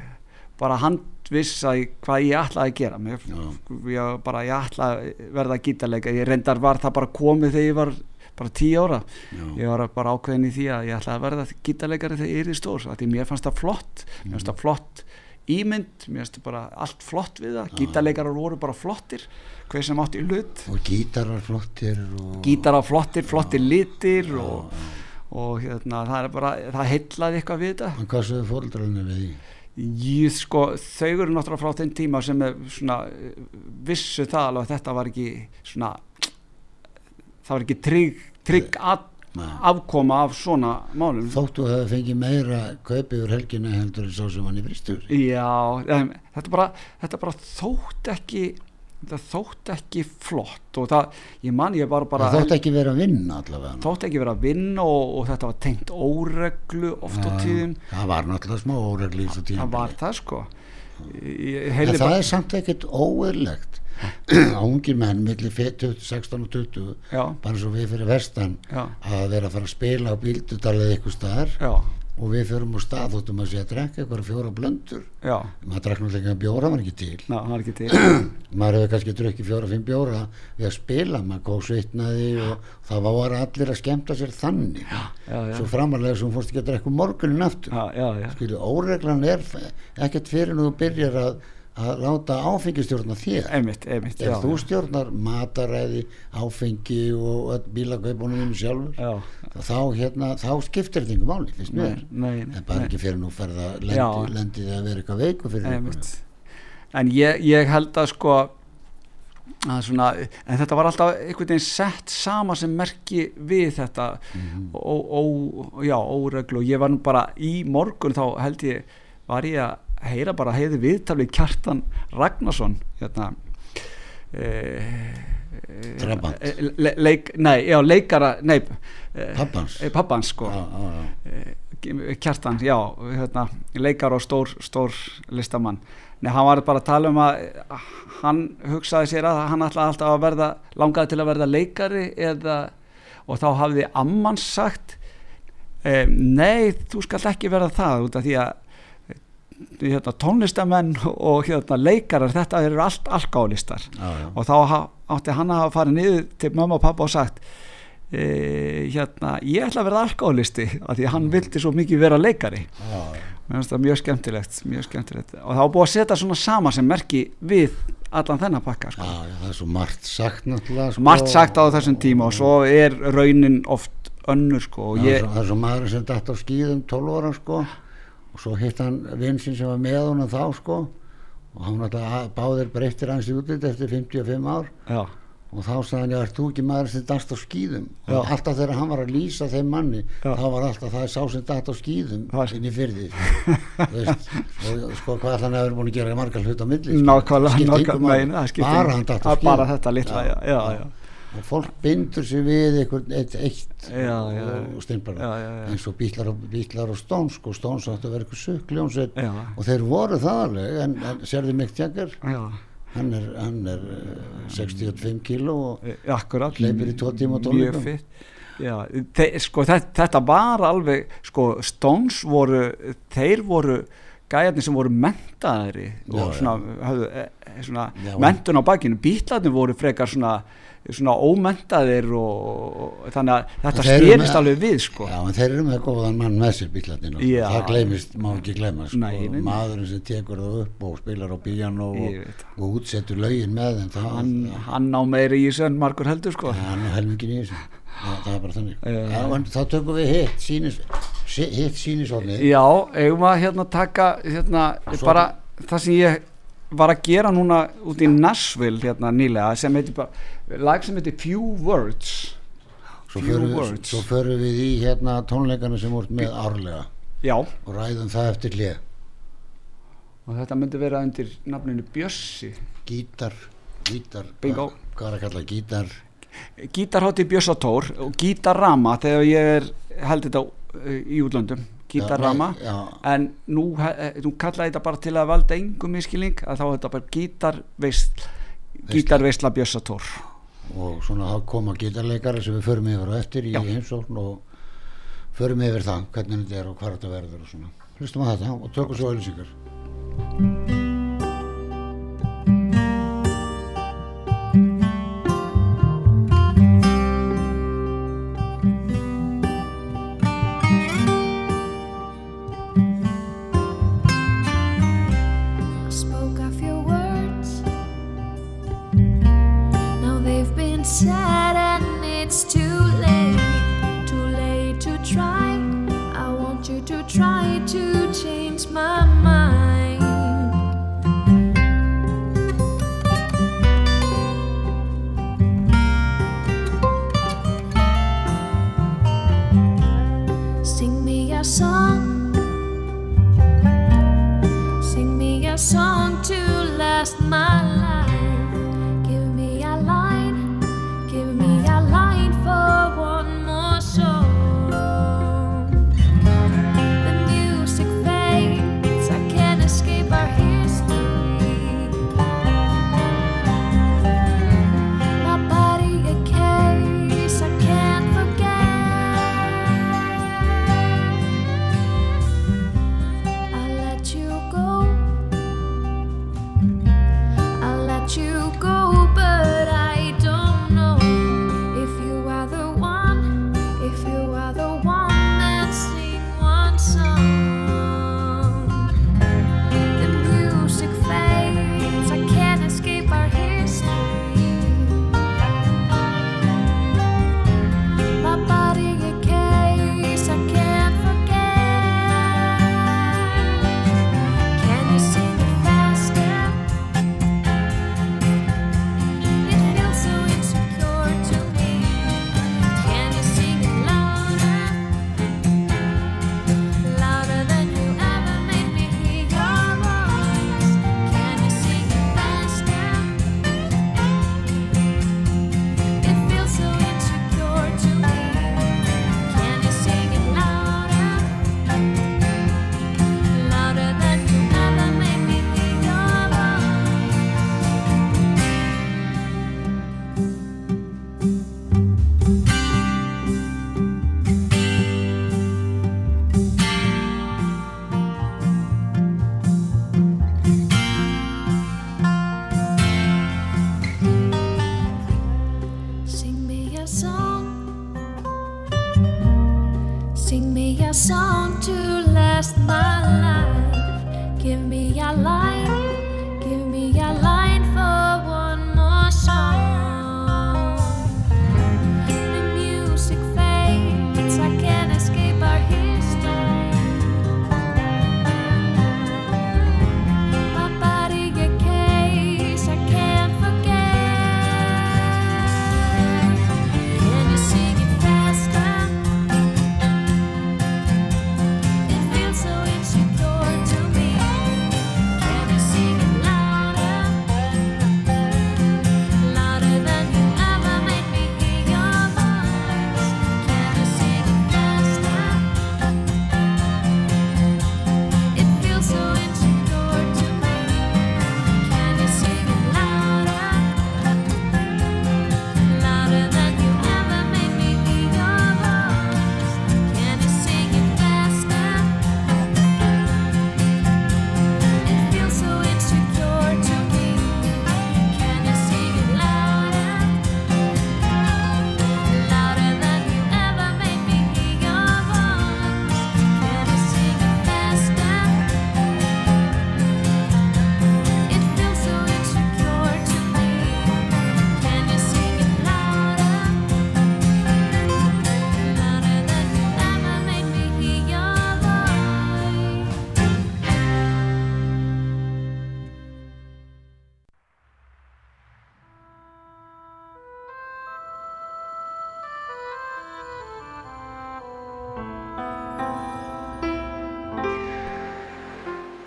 bara 0.60 0.78
handviss 0.80 1.64
að 1.68 1.86
hvað 2.04 2.28
ég 2.28 2.38
ætlaði 2.40 2.72
að 2.72 2.78
gera. 2.80 3.00
Mér, 3.00 3.26
ég 3.92 4.22
bara, 4.24 4.44
ég 4.48 4.70
ætlaði 4.70 5.12
að 5.12 5.34
verða 5.40 5.60
gítarleika, 5.66 6.14
ég 6.16 6.28
reyndar 6.28 6.62
var 6.62 6.80
það 6.82 6.96
bara 7.00 7.12
komið 7.20 7.54
þegar 7.56 7.68
ég 7.68 7.78
var 7.80 7.94
bara 8.40 8.52
tíu 8.56 8.84
ára. 8.86 9.02
Já. 9.36 9.44
ég 9.60 9.68
var 9.68 9.86
bara 9.92 10.12
ákveðin 10.16 10.48
í 10.48 10.52
því 10.54 10.66
að 10.72 10.86
ég 10.88 10.96
ætlaði 10.96 11.18
að 11.18 11.24
verða 11.26 11.46
gítarleikari 11.68 12.20
þegar 12.20 12.30
ég 12.32 12.44
er 12.46 12.52
í 12.52 12.56
stór 12.56 12.86
því 12.88 13.08
mér 13.10 13.28
fannst 13.28 13.48
það 13.48 13.58
flott, 13.60 14.04
mér 14.24 14.38
fannst 14.38 14.48
það 14.48 14.62
flott 14.62 15.02
ímynd, 15.50 16.06
mér 16.08 16.22
fannst 16.22 16.38
það 16.38 16.46
bara 16.46 16.62
allt 16.84 17.04
flott 17.06 17.40
við 17.42 17.58
það, 17.58 17.74
gítarleikarar 17.80 18.36
voru 18.36 18.58
bara 18.60 18.76
flottir 18.76 19.26
hver 19.70 19.86
sem 19.86 20.02
átti 20.02 20.20
í 20.20 20.26
hlut. 20.26 20.64
Og 20.70 20.80
gítarar 20.86 21.44
flottir 21.46 22.02
og 22.20 22.40
gítarar 22.44 22.86
flottir, 22.86 23.26
flottir 23.26 23.62
litir 23.62 24.34
og, 24.38 24.74
og 25.30 25.62
hérna, 25.62 26.04
það 26.10 26.18
er 26.18 26.34
bara 26.34 26.52
það 26.74 26.92
heillaði 26.94 27.40
eitthvað 27.40 27.64
við 27.64 27.72
þetta. 27.74 27.94
En 27.96 28.10
hvað 28.10 28.28
sögðu 28.32 28.50
fóldrarinn 28.50 29.00
við 29.00 29.16
því? 29.16 29.30
ég 29.80 30.32
sko, 30.34 30.64
þau 30.76 31.08
eru 31.08 31.32
náttúrulega 31.32 31.60
frá 31.62 31.76
þeim 31.78 31.92
tíma 31.96 32.20
sem 32.24 32.42
er 32.44 32.56
svona 32.72 32.98
vissu 33.86 34.26
það 34.28 34.48
alveg 34.48 34.64
að 34.64 34.72
þetta 34.74 34.94
var 34.96 35.10
ekki 35.10 35.28
svona 35.62 35.92
það 37.46 37.52
var 37.54 37.64
ekki 37.64 37.78
trygg, 37.86 38.24
trygg 38.46 38.80
Nei. 39.38 39.46
afkoma 39.70 40.24
af 40.24 40.32
svona 40.34 40.72
málum. 40.98 41.28
Þóttu 41.30 41.62
að 41.62 41.74
það 41.76 41.92
fengi 41.92 42.14
meira 42.18 42.56
kaupi 42.82 43.20
úr 43.22 43.30
helgina 43.30 43.70
heldur 43.76 44.08
en 44.08 44.16
sá 44.16 44.24
sem 44.26 44.48
hann 44.48 44.58
í 44.58 44.64
fristur 44.64 45.04
Já, 45.06 45.46
þetta 46.34 46.50
bara, 46.50 46.66
þetta 47.04 47.20
bara 47.22 47.34
þótt 47.38 48.10
ekki 48.16 48.42
þetta 49.00 49.18
þótt 49.30 49.70
ekki 49.76 50.02
flott 50.04 50.80
og 50.82 50.88
það, 50.90 51.20
ég 51.46 51.54
man 51.56 51.76
ég 51.78 51.88
bara 51.88 52.08
bara 52.10 52.28
það 52.28 52.42
þótt 52.42 52.54
ekki 52.58 52.72
vera 52.74 52.92
að 52.92 53.02
vinna 53.04 53.38
allavega. 53.40 53.76
Þótt 53.86 54.06
ekki 54.08 54.20
vera 54.20 54.34
að 54.34 54.42
vinna 54.48 54.84
og, 54.84 55.14
og 55.20 55.28
þetta 55.30 55.50
var 55.50 55.60
tengt 55.66 55.92
óreglu 55.94 56.90
oft 56.98 57.22
á 57.24 57.30
Já, 57.30 57.36
tíðum. 57.44 57.76
það 57.94 58.10
var 58.12 58.30
náttúrulega 58.32 58.64
smá 58.64 58.74
þessu 59.14 59.44
tíma 59.46 59.62
það 59.62 59.74
var 59.78 59.94
það 60.02 60.18
sko. 60.20 60.42
Ég 61.16 61.78
það 61.78 62.02
bara 62.02 62.18
er 62.18 62.26
samt 62.28 62.56
ekkert 62.58 62.84
óeirlegt 62.90 63.80
að 64.56 64.66
ungir 64.66 64.98
menn 65.00 65.22
millir 65.26 65.54
20, 65.54 65.96
16 66.00 66.44
og 66.46 66.50
20 66.54 66.92
já, 67.12 67.22
bara 67.44 67.62
svo 67.62 67.72
við 67.74 67.94
fyrir 67.94 68.10
vestan 68.10 68.58
já, 68.70 68.84
að 69.04 69.24
vera 69.34 69.48
að 69.50 69.56
fara 69.56 69.68
að 69.68 69.74
spila 69.74 70.14
á 70.14 70.22
bíldudalið 70.22 70.94
eitthvað 70.94 71.16
staðar. 71.16 71.56
Já, 71.60 71.72
og 72.20 72.28
við 72.34 72.50
förum 72.50 72.74
á 72.76 72.80
stað 72.84 73.14
þóttum 73.14 73.38
að 73.40 73.48
sé 73.48 73.60
að 73.62 73.70
drekka 73.70 74.02
eitthvað 74.02 74.26
fjóra 74.26 74.50
blöndur. 74.52 75.04
Já. 75.24 75.36
Maður 75.64 75.84
drakk 75.86 76.02
náttúrulega 76.02 76.32
ekki 76.32 76.40
bjóra, 76.42 76.70
var 76.72 76.82
ekki 76.82 76.94
til. 77.00 77.22
Ná, 77.32 77.36
er 77.40 77.62
ekki 77.62 77.74
til. 77.78 77.88
Maður 78.60 78.76
hefur 78.76 78.90
kannski 78.94 79.14
drukkið 79.20 79.48
fjóra, 79.48 79.70
fimm 79.70 79.86
bjóra 79.88 80.20
við 80.58 80.68
að 80.68 80.74
spila, 80.74 81.20
maður 81.30 81.44
góð 81.46 81.62
svitnaði 81.68 82.28
og 82.44 82.66
það 82.90 83.06
var 83.06 83.36
allir 83.38 83.72
að 83.72 83.80
skemmta 83.80 84.16
sér 84.18 84.34
þannig. 84.36 84.82
Já, 84.84 85.00
já, 85.30 85.38
svo 85.54 85.68
framarlega 85.70 86.18
sem 86.18 86.28
þú 86.28 86.36
fórst 86.36 86.52
ekki 86.52 86.60
að 86.60 86.68
drekka 86.72 86.90
um 86.90 86.98
morgunin 87.00 87.46
aftur. 87.46 87.78
Já, 87.78 88.00
já, 88.02 88.08
já. 88.24 88.28
skilu, 88.34 88.60
óreglan 88.60 89.24
er 89.30 89.46
ekkert 90.08 90.32
fyrir 90.34 90.52
en 90.56 90.64
þú 90.66 90.74
byrjar 90.82 91.20
að, 91.22 91.40
að 91.78 92.00
láta 92.02 92.34
áfengistjórna 92.50 93.14
þér 93.14 93.46
einmitt, 93.54 93.84
einmitt 93.86 94.18
já, 94.20 94.32
ef 94.34 94.42
þú 94.42 94.50
já. 94.56 94.60
stjórnar 94.64 95.10
mataræði 95.14 96.00
áfengi 96.34 97.12
og 97.14 97.68
bílakaupunum 97.72 98.50
sjálfur 98.58 98.94
já, 98.98 99.12
þá, 99.54 99.76
hérna, 99.96 100.32
þá 100.36 100.50
skiptir 100.66 101.04
þetta 101.06 101.14
yngur 101.14 101.30
máli 101.30 101.54
finnst 101.56 101.72
mér 101.72 102.00
en 102.02 102.64
bara 102.66 102.80
nei. 102.82 102.86
ekki 102.88 102.98
fyrir 103.00 103.20
nú 103.22 103.30
ferða 103.30 103.68
lendi, 103.80 104.34
lendi 104.34 104.64
þið 104.66 104.74
að 104.80 104.88
vera 104.90 105.00
eitthvað 105.04 105.22
veiku 105.24 105.52
fyrir 105.54 105.76
Einmitt. 105.76 106.10
en 106.94 107.12
ég, 107.14 107.40
ég 107.46 107.70
held 107.70 107.92
að 108.02 108.10
sko 108.16 108.34
að 109.70 109.80
svona, 109.84 110.08
en 110.46 110.56
þetta 110.60 110.76
var 110.78 110.88
alltaf 110.88 111.10
einhvern 111.20 111.50
veginn 111.52 111.64
sett 111.64 112.08
sama 112.12 112.54
sem 112.56 112.72
merki 112.76 113.26
við 113.36 113.74
þetta 113.76 114.06
Mhm. 114.34 114.70
ó, 114.74 114.94
ó, 115.20 115.22
já, 115.84 115.96
óreglu 116.00 116.58
og 116.62 116.64
ég 116.64 116.78
var 116.80 116.88
nú 116.88 116.98
bara 117.02 117.26
í 117.36 117.64
morgun 117.64 118.12
þá 118.16 118.40
held 118.40 118.58
ég 118.64 118.82
var 119.28 119.42
ég 119.44 119.60
að 119.60 119.76
heyra 120.06 120.32
bara 120.36 120.52
heiði 120.56 120.78
viðtalið 120.80 121.30
Kjartan 121.36 121.82
Ragnarsson 122.16 122.76
hérna 123.00 123.32
e, 124.32 124.50
Trabant. 125.98 126.36
le, 126.78 126.94
leik, 126.96 127.32
nei, 127.38 127.66
já, 127.68 127.80
leikara 127.82 128.36
nei, 128.42 128.60
eh, 129.14 129.34
Pabbans. 129.36 129.80
eh, 129.82 129.90
pabbans 129.90 130.30
sko 130.32 130.50
Já, 130.50 130.66
já. 130.82 131.32
Eh, 131.32 132.16
Kjartan, 132.20 132.58
já, 132.60 132.76
hérna, 133.00 133.46
leikar 133.74 134.12
og 134.12 134.20
stór, 134.20 134.50
stór 134.60 134.92
listamann 135.32 135.78
Nei, 136.20 136.28
hann 136.34 136.44
var 136.44 136.60
bara 136.60 136.82
að 136.82 136.84
tala 136.84 137.08
um 137.08 137.16
að 137.16 137.38
hann 138.20 138.40
hugsaði 138.68 139.08
sér 139.08 139.24
að 139.24 139.38
hann 139.48 139.62
ætlaði 139.64 139.88
alltaf 139.94 140.10
að 140.12 140.18
verða, 140.26 140.48
langaði 140.76 141.08
til 141.14 141.20
að 141.22 141.28
verða 141.30 141.46
leikari 141.48 142.02
eða, 142.20 142.56
og 143.24 143.38
þá 143.40 143.46
hafði 143.56 143.86
amman 143.96 144.36
sagt 144.36 144.98
e, 145.80 146.04
nei, 146.04 146.74
þú 146.92 147.00
skalt 147.06 147.30
ekki 147.32 147.48
verða 147.48 147.70
það 147.72 148.04
út 148.10 148.18
af 148.20 148.26
því 148.26 148.36
að 148.42 148.52
hérna, 149.80 150.14
tónlistamenn 150.22 150.94
og 151.10 151.48
hérna, 151.48 151.78
leikarar, 151.80 152.32
þetta 152.34 152.62
eru 152.66 152.80
allt 152.84 153.10
alkálistar 153.10 153.88
og 154.34 154.46
þá 154.48 154.54
átti 155.10 155.34
hann 155.36 155.50
að 155.50 155.64
hafa 155.64 155.74
farið 155.78 155.98
niður 155.98 156.22
til 156.40 156.54
mamma 156.56 156.78
og 156.78 156.84
pappa 156.84 157.06
og 157.06 157.12
sagt 157.12 157.42
e, 158.12 158.24
hérna, 158.92 159.36
ég 159.46 159.66
ætla 159.66 159.82
að 159.82 159.90
verða 159.90 160.06
alkoholisti 160.08 160.68
af 160.80 160.98
því 160.98 161.12
hann 161.14 161.28
vildi 161.32 161.62
svo 161.62 161.74
mikið 161.76 162.02
vera 162.04 162.20
leikari. 162.20 162.64
Mér 163.50 163.58
finnst 163.58 163.72
það 163.72 163.86
mjög 163.86 164.00
skemmtilegt 164.00 164.60
mjög 164.70 164.86
skemmtilegt. 164.86 165.32
Og 165.42 165.58
var 165.58 165.72
búið 165.74 165.88
að 165.88 165.94
setja 165.96 166.18
svona 166.20 166.38
sama 166.38 166.72
sem 166.74 166.86
merki 166.86 167.24
við 167.42 167.74
allan 168.14 168.38
þennan 168.38 168.62
pakka 168.62 168.92
sko. 168.94 169.06
Já, 169.06 169.26
já, 169.26 169.34
það 169.40 169.52
er 169.52 169.56
svo 169.58 169.68
margt 169.70 170.10
sagt 170.10 170.50
náttúrulega 170.50 170.94
sko. 170.94 171.04
margt 171.06 171.30
sagt 171.30 171.58
á 171.58 171.64
þessum 171.74 171.98
tíma 172.02 172.26
og 172.26 172.34
svo 172.34 172.52
er 172.66 172.94
raunin 173.14 173.60
oft 173.70 174.10
önnur 174.30 174.62
sko, 174.62 174.94
Já, 175.00 175.06
ég, 175.06 175.26
það 175.26 175.40
er 175.42 175.48
svo 175.50 175.58
maður 175.58 175.92
sem 175.94 176.06
dætt 176.06 176.30
á 176.30 176.34
skýðum 176.38 176.82
12 176.90 177.14
ára 177.18 177.32
sko 177.34 177.60
og 178.32 178.42
svo 178.42 178.56
hitt 178.58 178.82
hann 178.82 179.02
vinsinn 179.20 179.56
sem 179.58 179.70
var 179.70 179.80
með 179.82 180.00
honum 180.08 180.30
þá 180.30 180.42
sko. 180.58 180.80
Og 181.56 181.64
hann 181.66 181.80
alltaf 181.82 182.30
báðir 182.36 182.70
breyttir 182.70 183.10
hans 183.10 183.28
í 183.30 183.34
útlit 183.34 183.64
eftir 183.66 183.90
55 183.90 184.46
ár. 184.46 184.68
Já, 184.86 185.02
og 185.50 185.64
þá 185.66 185.72
sagði 185.82 186.00
hann, 186.00 186.12
já, 186.14 186.18
ert 186.22 186.36
þú 186.36 186.44
ekki 186.52 186.64
maður 186.66 186.90
sem 186.92 187.04
dast 187.08 187.32
á 187.34 187.36
skýðum 187.40 187.86
Já. 188.06 188.12
og 188.14 188.28
alltaf 188.36 188.58
þegar 188.60 188.76
hann 188.78 188.92
var 188.92 189.02
að 189.02 189.12
lýsa 189.16 189.48
þeim 189.50 189.72
manni 189.72 190.02
Já. 190.22 190.30
þá 190.38 190.44
var 190.54 190.66
alltaf 190.68 190.92
það 190.92 191.06
er 191.06 191.10
sá 191.10 191.20
sem 191.32 191.44
dast 191.48 191.70
á 191.70 191.74
skýðum 191.80 192.22
inn 192.54 192.68
í 192.68 192.72
fyrði 192.76 193.08
og 193.80 194.94
sko 195.00 195.16
hvað 195.16 195.34
ætla 195.34 195.48
hann 195.48 195.58
hefur 195.58 195.76
búin 195.80 195.90
að 195.90 195.98
gera 195.98 196.18
margar 196.20 196.46
hlut 196.46 196.62
á 196.62 196.66
milli 196.70 196.94
sko. 196.94 197.06
nákvæmlega, 197.10 197.66
nákvæmlega 197.72 198.44
bara 198.62 198.94
hann 198.94 199.06
dast 199.10 199.26
á 199.26 199.32
skýðum 199.34 199.50
bara 199.50 199.68
þetta 199.72 199.94
litla, 199.96 200.24
já, 200.28 200.36
já, 200.46 200.86
og 201.30 201.44
fólk 201.46 201.70
bindur 201.82 202.24
sig 202.26 202.42
við 202.42 202.80
einhvern 202.82 203.12
eitt, 203.14 203.36
eitt 203.38 203.86
Já, 203.90 204.16
já, 204.34 204.46
og 204.74 205.20
já. 205.20 205.50
eins 205.70 205.86
og 205.86 205.94
bítlar 206.00 206.32
og, 206.32 206.90
og 206.90 206.98
stóns 206.98 207.38
sko, 207.38 207.52
stóns 207.54 207.86
áttu 207.88 208.08
að 208.08 208.16
vera 208.16 208.26
eitthvað 208.26 208.42
sukkljónsveit. 208.42 209.14
Já. 209.14 209.30
og 209.56 209.68
þeir 209.68 209.86
voru 209.86 210.18
það 210.20 210.42
alveg 210.46 210.82
en, 210.84 210.98
en 211.06 211.22
sérðu 211.30 211.54
Mick 211.60 211.78
Jagger? 211.78 212.16
Hann 212.90 213.12
er, 213.14 213.30
hann 213.38 213.62
er 213.70 213.82
eh, 213.94 214.50
65 214.50 215.20
kíló 215.22 215.54
og 215.68 215.84
e, 215.86 215.94
akkurat. 216.10 216.56
Hleypur 216.58 216.90
í 216.90 216.96
tvo 216.98 217.12
tíma 217.14 217.38
á 217.38 217.40
mjög 217.40 217.46
tónleikum. 217.46 217.84
fitt 217.86 218.38
já, 218.60 218.74
þe 219.16 219.26
sko, 219.40 219.64
þetta, 219.68 219.92
þetta 220.02 220.20
var 220.26 220.64
alveg 220.68 221.12
sko, 221.24 221.44
Stones 221.64 222.24
voru 222.26 222.64
þeir 223.14 223.44
voru 223.46 223.78
gæjarnir 224.30 224.62
sem 224.66 224.74
voru 224.76 224.90
mentaðari 224.94 225.86
og 226.10 226.18
Já, 226.18 226.26
svona, 226.38 226.74
höfðu, 226.86 227.06
e, 227.10 227.24
e, 227.46 227.62
svona 227.66 227.86
Já, 228.04 228.12
mentun 228.22 228.60
á 228.60 228.62
bakinu, 228.66 228.98
bítlarnir 229.02 229.54
voru 229.54 229.74
frekar 229.78 230.10
svona, 230.10 230.34
svona 230.88 231.12
ómentaðir 231.20 232.06
og, 232.16 232.78
og 233.04 233.10
þannig 233.14 233.34
að 233.34 233.56
þetta 233.64 233.84
styrist 233.86 234.38
alveg 234.40 234.60
við 234.62 234.76
sko. 234.86 235.08
Já, 235.10 235.18
en 235.20 235.36
þeir 235.36 235.46
eru 235.50 235.64
með 235.68 235.82
góðan 235.84 236.16
mann 236.20 236.38
með 236.40 236.54
sér 236.56 236.70
bílarnir 236.74 237.18
Já. 237.26 237.44
það 237.52 237.66
gleymist, 237.70 238.14
má 238.16 238.30
ekki 238.32 238.54
gleyma 238.58 238.88
sko. 238.88 239.00
Nei, 239.02 239.42
maðurinn 239.50 239.90
sem 239.90 240.04
tekur 240.10 240.40
það 240.40 240.56
upp 240.64 240.86
og 240.88 240.96
spilar 241.02 241.34
á 241.34 241.38
bíjano 241.44 241.90
Ég 242.00 242.22
og, 242.24 242.46
og 242.56 242.78
útsettur 242.80 243.20
lögin 243.20 243.52
með 243.56 243.82
þeim 243.82 243.92
það, 243.96 244.08
hann, 244.16 244.32
hann 244.70 244.88
á 244.96 245.02
meiri 245.14 245.42
í 245.44 245.52
en 245.66 245.78
margur 245.80 246.08
heldur 246.10 246.34
sko. 246.36 246.54
Hann 246.56 246.86
er 246.88 246.96
helmingin 246.96 247.36
í 247.36 247.42
þessu. 247.42 247.60
Það, 248.00 248.16
það 248.24 248.32
er 248.32 248.40
bara 248.40 248.56
þannig. 248.56 248.76
Já. 248.80 249.00
Já, 249.12 249.22
en 249.36 249.44
þá 249.50 249.60
tökum 249.74 249.98
við 249.98 250.10
hitt 250.14 250.40
sínis, 250.40 250.80
sí- 251.28 251.50
hitt 251.52 251.76
sínisofni 251.76 252.38
Já, 252.48 252.62
eigum 252.96 253.26
að 253.28 253.40
hérna 253.44 253.66
taka 253.68 254.06
hérna 254.24 254.64
Svo- 254.94 255.04
bara 255.10 255.24
það 255.66 255.82
sem 255.84 255.94
ég 255.98 256.22
var 256.70 256.94
að 256.94 257.02
gera 257.06 257.32
núna 257.34 257.62
út 257.88 258.02
í 258.02 258.08
Nashville 258.10 258.82
hérna 258.82 259.10
nýlega 259.14 259.56
sem 259.58 259.74
heitir 259.78 259.96
bara 259.96 260.60
lag 260.60 260.84
sem 260.86 260.98
heitir 260.98 261.16
Few 261.18 261.40
Words. 261.64 262.36
Svo 263.10 263.24
Few 263.24 263.34
förum, 263.34 263.80
förum 264.06 264.38
við 264.38 264.60
í 264.62 264.70
hérna 264.84 265.20
tónleikana 265.26 265.80
sem 265.82 265.90
voru 265.90 266.14
með 266.14 266.30
árlega. 266.30 266.84
Já, 267.26 267.34
og 267.40 267.74
ræðum 267.74 268.08
það 268.12 268.30
eftir 268.34 268.54
hlið 268.56 268.78
og 270.30 270.36
þetta 270.38 270.58
myndi 270.58 270.78
vera 270.78 271.00
undir 271.02 271.32
nafninu 271.50 271.82
Bjössi. 271.94 272.52
Gítar, 272.86 273.34
gítar 273.88 274.28
Bingo. 274.42 274.70
hvað, 274.94 275.08
er 275.08 275.16
að 275.16 275.24
kalla 275.24 275.42
gítar? 275.46 275.92
Gítarhátti 276.70 277.26
Bjössatór 277.26 277.90
og 278.04 278.14
Gítarrama 278.18 278.94
þegar 279.02 279.26
ég 279.26 279.52
er 279.56 279.68
held 280.06 280.28
þetta 280.28 280.44
í 281.02 281.18
útlöndum 281.24 281.64
Gítarrama. 281.90 282.48
Já, 282.62 282.74
nei, 283.04 283.14
en 283.14 283.24
nú, 283.48 283.64
he- 283.78 284.12
nú 284.24 284.32
kalla 284.38 284.66
ég 284.68 284.72
þetta 284.72 284.82
bara 284.82 284.96
til 284.96 285.14
að 285.18 285.26
valda 285.32 285.56
engum 285.58 285.90
miskilning 285.96 286.42
að 286.46 286.60
þá 286.60 286.64
er 286.66 286.76
þetta 286.78 286.90
bara 286.96 287.08
gítarveist 287.16 288.26
gítarveistla 288.90 289.50
Bjössatór 289.54 290.02
og 290.76 291.00
svona 291.02 291.32
þá 291.34 291.44
koma 291.50 291.74
gítarleikari 291.74 292.42
sem 292.44 292.54
við 292.54 292.62
förum 292.68 292.86
yfir 292.92 293.10
á 293.10 293.14
eftir 293.18 293.48
í 293.50 293.54
heimsókn 293.56 294.16
og 294.22 294.40
förum 295.38 295.62
yfir 295.66 295.82
það 295.82 296.04
hvernig 296.14 296.44
þetta 296.46 296.60
er 296.60 296.68
og 296.70 296.76
hvað 296.78 296.94
þetta 296.98 297.14
verður 297.16 297.42
og 297.42 297.50
svona. 297.50 297.72
Hlustum 297.98 298.22
að 298.22 298.36
þetta 298.38 298.52
og 298.54 298.70
tökum 298.76 298.96
svo 298.96 299.10
auðlýsingar 299.10 299.50
spoke 299.50 300.89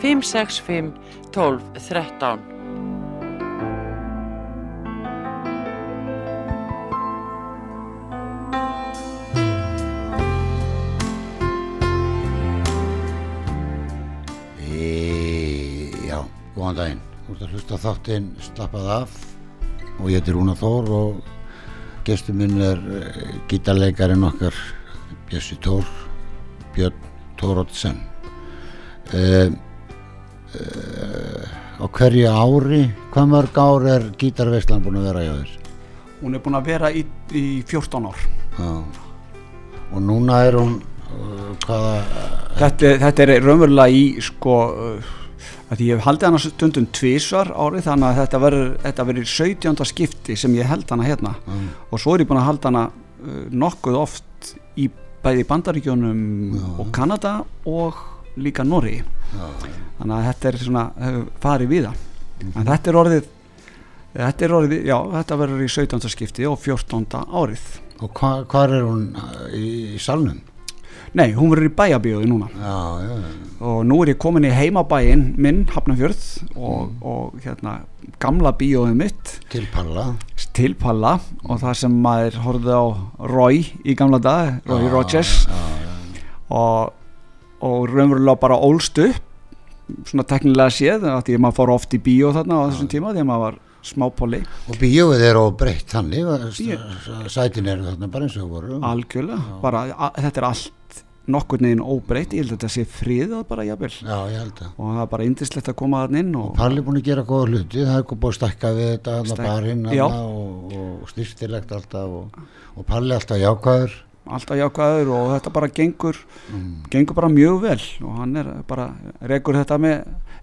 565 0.00 0.92
12 1.32 1.62
13 1.76 2.40
E, 14.60 15.90
já, 16.08 16.24
góðan 16.56 16.78
daginn. 16.78 17.02
Þú 17.26 17.34
ert 17.34 17.42
að 17.44 17.52
hlusta 17.54 17.78
þáttinn 17.84 18.30
Slappað 18.40 18.90
af 18.94 19.18
og 20.00 20.08
ég 20.08 20.22
heiti 20.22 20.32
Rúna 20.32 20.56
Þór 20.56 20.92
og 20.96 21.20
gestur 22.08 22.38
minn 22.38 22.56
er 22.64 22.80
eh, 22.96 23.34
gítarleikarin 23.50 24.24
okkar 24.24 24.56
Bjössi 25.28 25.58
Tór, 25.60 25.84
Björn 26.74 26.96
Tórótsen. 27.36 28.00
Uh, 29.10 29.20
uh, 29.20 29.69
á 30.54 31.86
hverju 31.88 32.26
ári, 32.28 32.82
hvað 33.14 33.30
mörg 33.30 33.60
ár 33.62 33.86
er 33.94 34.08
gítarveislan 34.20 34.82
búin 34.84 34.98
að 35.00 35.06
vera 35.10 35.22
hjá 35.24 35.32
þér? 35.38 35.54
Hún 36.20 36.34
er 36.36 36.42
búin 36.44 36.58
að 36.58 36.66
vera 36.68 36.90
í, 36.92 37.04
í 37.32 37.44
14 37.64 38.08
ár. 38.10 38.18
Já. 38.58 38.72
Og 39.90 40.02
núna 40.04 40.42
er 40.46 40.58
hún, 40.60 40.74
uh, 41.08 41.48
hvaða, 41.64 41.94
Þetta, 42.60 42.90
þetta 43.00 43.24
er 43.24 43.32
raunverulega 43.46 43.94
í 43.94 44.02
sko 44.22 44.56
að 45.70 45.80
ég 45.86 45.94
hef 45.96 46.04
haldið 46.04 46.26
hana 46.28 46.40
stundum 46.42 46.86
tvísvar 46.92 47.52
árið 47.54 47.86
þannig 47.86 48.08
að 48.10 48.18
þetta 48.20 48.40
verður, 48.42 48.70
þetta 48.82 49.04
verður 49.06 49.28
17. 49.30 49.84
skipti 49.86 50.36
sem 50.36 50.56
ég 50.58 50.66
held 50.68 50.90
hana 50.90 51.06
hérna 51.06 51.36
Mm. 51.46 51.68
og 51.90 52.02
svo 52.02 52.14
er 52.14 52.24
ég 52.24 52.28
búin 52.28 52.40
að 52.42 52.48
halda 52.50 52.68
hana 52.72 52.84
nokkuð 53.54 53.96
oft 54.00 54.54
í 54.76 54.88
bæði 55.22 55.44
Bandaríkjónum 55.46 56.80
og 56.80 56.90
Kanada 56.92 57.44
og 57.68 57.94
líka 58.36 58.64
Norri 58.66 59.00
þannig 59.98 60.14
að 60.16 60.26
þetta 60.30 60.48
er 60.52 60.58
svona 60.64 60.84
farið 61.42 61.72
við 61.74 61.88
það 61.88 62.06
en 62.56 62.66
þetta 62.70 62.90
er 62.92 62.98
orðið 63.04 63.28
þetta 64.10 64.44
er 64.46 64.54
orðið, 64.58 64.84
já, 64.90 64.96
þetta 65.16 65.36
verður 65.44 65.64
í 65.64 65.70
17. 65.70 66.08
skipti 66.10 66.46
og 66.50 66.58
14. 66.58 67.04
árið 67.30 67.66
og 68.00 68.14
hva, 68.16 68.30
hvar 68.48 68.72
er 68.74 68.86
hún 68.86 69.02
uh, 69.14 69.42
í, 69.54 69.98
salnum? 70.00 70.40
nei, 71.14 71.32
hún 71.34 71.50
verður 71.52 71.68
í 71.68 71.74
bæjabíóði 71.78 72.28
núna 72.30 72.48
Já, 72.54 72.74
já, 73.04 73.14
já. 73.20 73.30
og 73.66 73.80
nú 73.86 73.98
er 74.04 74.12
ég 74.14 74.18
komin 74.22 74.46
í 74.48 74.52
heimabæinn 74.54 75.24
minn, 75.42 75.64
Hafnarfjörð 75.74 76.22
og, 76.56 76.92
og 77.02 77.40
hérna 77.44 77.80
gamla 78.22 78.52
bíóið 78.56 78.94
mitt 78.98 79.34
til 79.52 79.66
Palla. 79.74 80.08
til 80.56 80.74
Palla 80.78 81.16
og 81.44 81.60
það 81.62 81.76
sem 81.82 81.98
maður 82.02 82.38
horfði 82.46 82.78
á 82.78 82.84
Roy 83.30 83.60
í 83.84 83.94
gamla 83.98 84.18
dag, 84.22 84.58
Roy 84.70 84.86
Já, 84.86 84.92
Rogers 84.94 85.34
já, 85.44 85.60
já. 85.84 86.24
og, 86.56 86.96
og 87.60 87.88
raunverulega 87.90 88.40
bara 88.40 88.56
ólst 88.56 88.98
upp 89.04 89.26
svona 90.06 90.22
teknilega 90.30 90.70
séð 90.70 91.02
því 91.26 91.34
að 91.36 91.42
maður 91.42 91.56
fór 91.58 91.72
oft 91.74 91.94
í 91.96 91.98
bíó 92.02 92.30
þarna 92.36 92.60
á 92.62 92.66
þessum 92.70 92.88
tíma 92.92 93.12
því 93.14 93.24
að 93.24 93.28
maður 93.30 93.44
var 93.46 93.58
smápóli 93.90 94.42
Og 94.70 94.76
bíóið 94.78 95.22
er 95.30 95.38
óbreytt 95.40 95.88
þannig, 95.94 96.26
Bíó- 96.58 96.76
s- 97.26 97.32
sætin 97.34 97.66
eru 97.72 97.86
þarna 97.88 98.10
bara 98.12 98.26
eins 98.28 98.36
og 98.36 98.50
voru. 98.52 98.78
algjörlega, 98.84 99.60
bara 99.62 99.86
þetta 100.20 100.36
er 100.42 100.46
allt 100.50 101.00
nokkur 101.30 101.60
neginn 101.62 101.80
óbreytt, 101.84 102.32
ég 102.34 102.42
held 102.42 102.52
að 102.52 102.58
þetta 102.58 102.68
sé 102.74 102.84
friðað 102.90 103.42
bara 103.48 103.62
jafnvel. 103.64 103.90
Og 104.78 104.86
það 104.90 105.02
er 105.02 105.06
bara 105.12 105.24
indislegt 105.28 105.68
að 105.70 105.76
koma 105.78 106.00
þann 106.06 106.18
inn 106.18 106.34
og 106.36 106.54
Palli 106.56 106.78
er 106.80 106.82
búin 106.86 106.98
að 106.98 107.04
gera 107.06 107.22
góða 107.28 107.46
hluti, 107.52 107.84
það 107.86 107.98
er 107.98 108.02
búin 108.10 108.30
að 108.32 108.38
stakka 108.38 108.72
við 108.74 108.88
þetta 108.98 109.14
Stækka- 109.30 109.46
barinn 109.46 109.86
og, 109.86 110.72
og 110.74 111.08
styrtilegt 111.12 111.72
alltaf 111.72 112.16
og, 112.20 112.40
og 112.76 112.86
Palli 112.86 113.14
alltaf 113.14 113.38
jákvæður. 113.38 113.90
Alltaf 114.26 114.58
jákvæður 114.60 115.12
og 115.16 115.28
þetta 115.36 115.52
bara 115.56 115.68
gengur 115.68 116.18
Mm. 116.50 116.82
gengur 116.90 117.14
bara 117.14 117.28
mjög 117.30 117.60
vel 117.62 117.80
og 118.02 118.16
hann 118.18 118.36
er 118.36 118.48
bara 118.66 118.88
rekur 119.22 119.54
þetta 119.54 119.76
með 119.78 120.00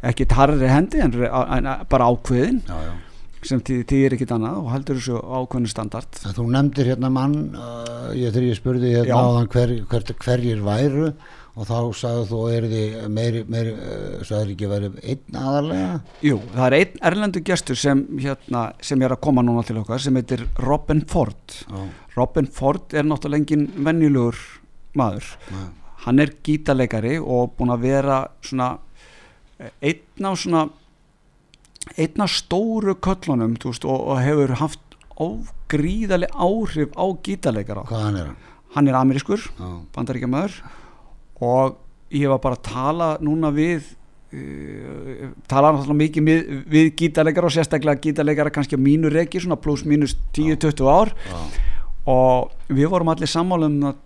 ekki 0.08 0.26
tarri 0.32 0.70
hendi 0.72 1.02
en, 1.04 1.12
en 1.28 1.68
bara 1.90 2.08
ákveðin 2.08 2.62
Já, 2.68 2.78
já. 2.88 2.94
sem 3.44 3.60
þýðir 3.62 4.16
ekkit 4.16 4.32
annað 4.32 4.62
og 4.62 4.70
heldur 4.72 4.96
þessu 5.02 5.18
ákveðinu 5.20 5.68
standard 5.74 6.22
En 6.26 6.34
þú 6.38 6.46
nefndir 6.56 6.90
hérna 6.94 7.10
mann, 7.12 7.36
uh, 7.60 8.14
ég 8.16 8.32
þegar 8.32 8.48
ég 8.48 8.56
spurði 8.62 8.94
hérna 8.96 9.12
Já. 9.12 9.20
áðan 9.20 9.52
hver, 9.52 9.76
hver, 9.92 10.08
hverjir 10.24 10.64
væru 10.64 11.12
og 11.58 11.66
þá 11.66 11.78
sagði 11.98 12.26
þú 12.32 12.40
er 12.54 12.66
þið 12.72 12.98
meiri, 13.20 13.44
meiri 13.50 13.72
uh, 13.76 14.24
sagði 14.24 14.56
ekki 14.56 14.68
verið 14.72 14.98
einn 15.04 15.40
aðarlega? 15.44 15.94
Jú, 16.24 16.40
það 16.56 16.66
er 16.70 16.76
einn 16.80 17.00
erlendu 17.12 17.44
gestur 17.52 17.76
sem, 17.84 18.04
hérna, 18.24 18.68
sem 18.80 19.02
er 19.04 19.16
að 19.18 19.24
koma 19.28 19.44
núna 19.44 19.64
til 19.68 19.80
okkar 19.84 20.00
sem 20.00 20.16
heitir 20.22 20.48
Robin 20.64 21.04
Ford 21.10 21.58
Já, 21.68 21.88
Robin 22.18 22.50
Ford 22.50 22.96
er 22.98 23.06
náttúrulega 23.08 23.44
engin 23.44 23.68
venjulegur 23.86 24.40
maður. 24.98 25.30
Já, 25.52 25.64
hann 26.08 26.24
er 26.24 26.34
gítarleikari 26.46 27.18
og 27.20 27.56
búin 27.58 27.74
að 27.74 27.88
vera 27.88 28.20
svona 28.46 28.74
eh, 29.60 29.72
einn 29.92 30.28
á 30.28 30.32
svona 30.34 30.68
einn 31.96 32.24
af 32.24 32.34
stóru 32.34 32.98
köllunum 33.00 33.56
þú 33.62 33.72
veist, 33.72 33.88
og, 33.88 34.10
og 34.12 34.22
hefur 34.22 34.58
haft 34.60 34.98
ógríðaleg 35.18 36.34
áhrif 36.36 36.94
á 36.94 37.06
gítarleikara. 37.26 37.86
Hvaðan 37.90 38.22
er? 38.22 38.32
Hann? 38.32 38.48
hann 38.76 38.88
er 38.88 38.98
amerískur, 39.00 39.44
Já, 39.58 39.70
bandaríkjamaður 39.96 40.58
og 41.44 41.78
ég 42.14 42.30
var 42.32 42.42
bara 42.44 42.58
að 42.58 42.66
tala 42.68 43.08
núna 43.24 43.52
við 43.54 43.94
uh, 44.34 45.32
tala 45.50 45.74
náttúrulega 45.74 46.02
mikið 46.02 46.28
við, 46.28 46.52
við 46.74 46.92
gítarleikara 47.02 47.50
og 47.50 47.56
sérstaklega 47.56 48.04
gítarleikara 48.04 48.54
kannski 48.54 48.80
á 48.80 48.82
mínu 48.82 49.12
reki, 49.14 49.42
svona 49.44 49.60
pluss 49.62 49.86
mínus 49.88 50.18
10-20 50.36 50.92
ár. 50.92 51.14
Já, 51.28 51.40
og 52.08 52.54
við 52.72 52.92
vorum 52.92 53.12
allir 53.14 53.32
sammála 53.32 53.70
um 53.72 53.82
að 53.92 54.04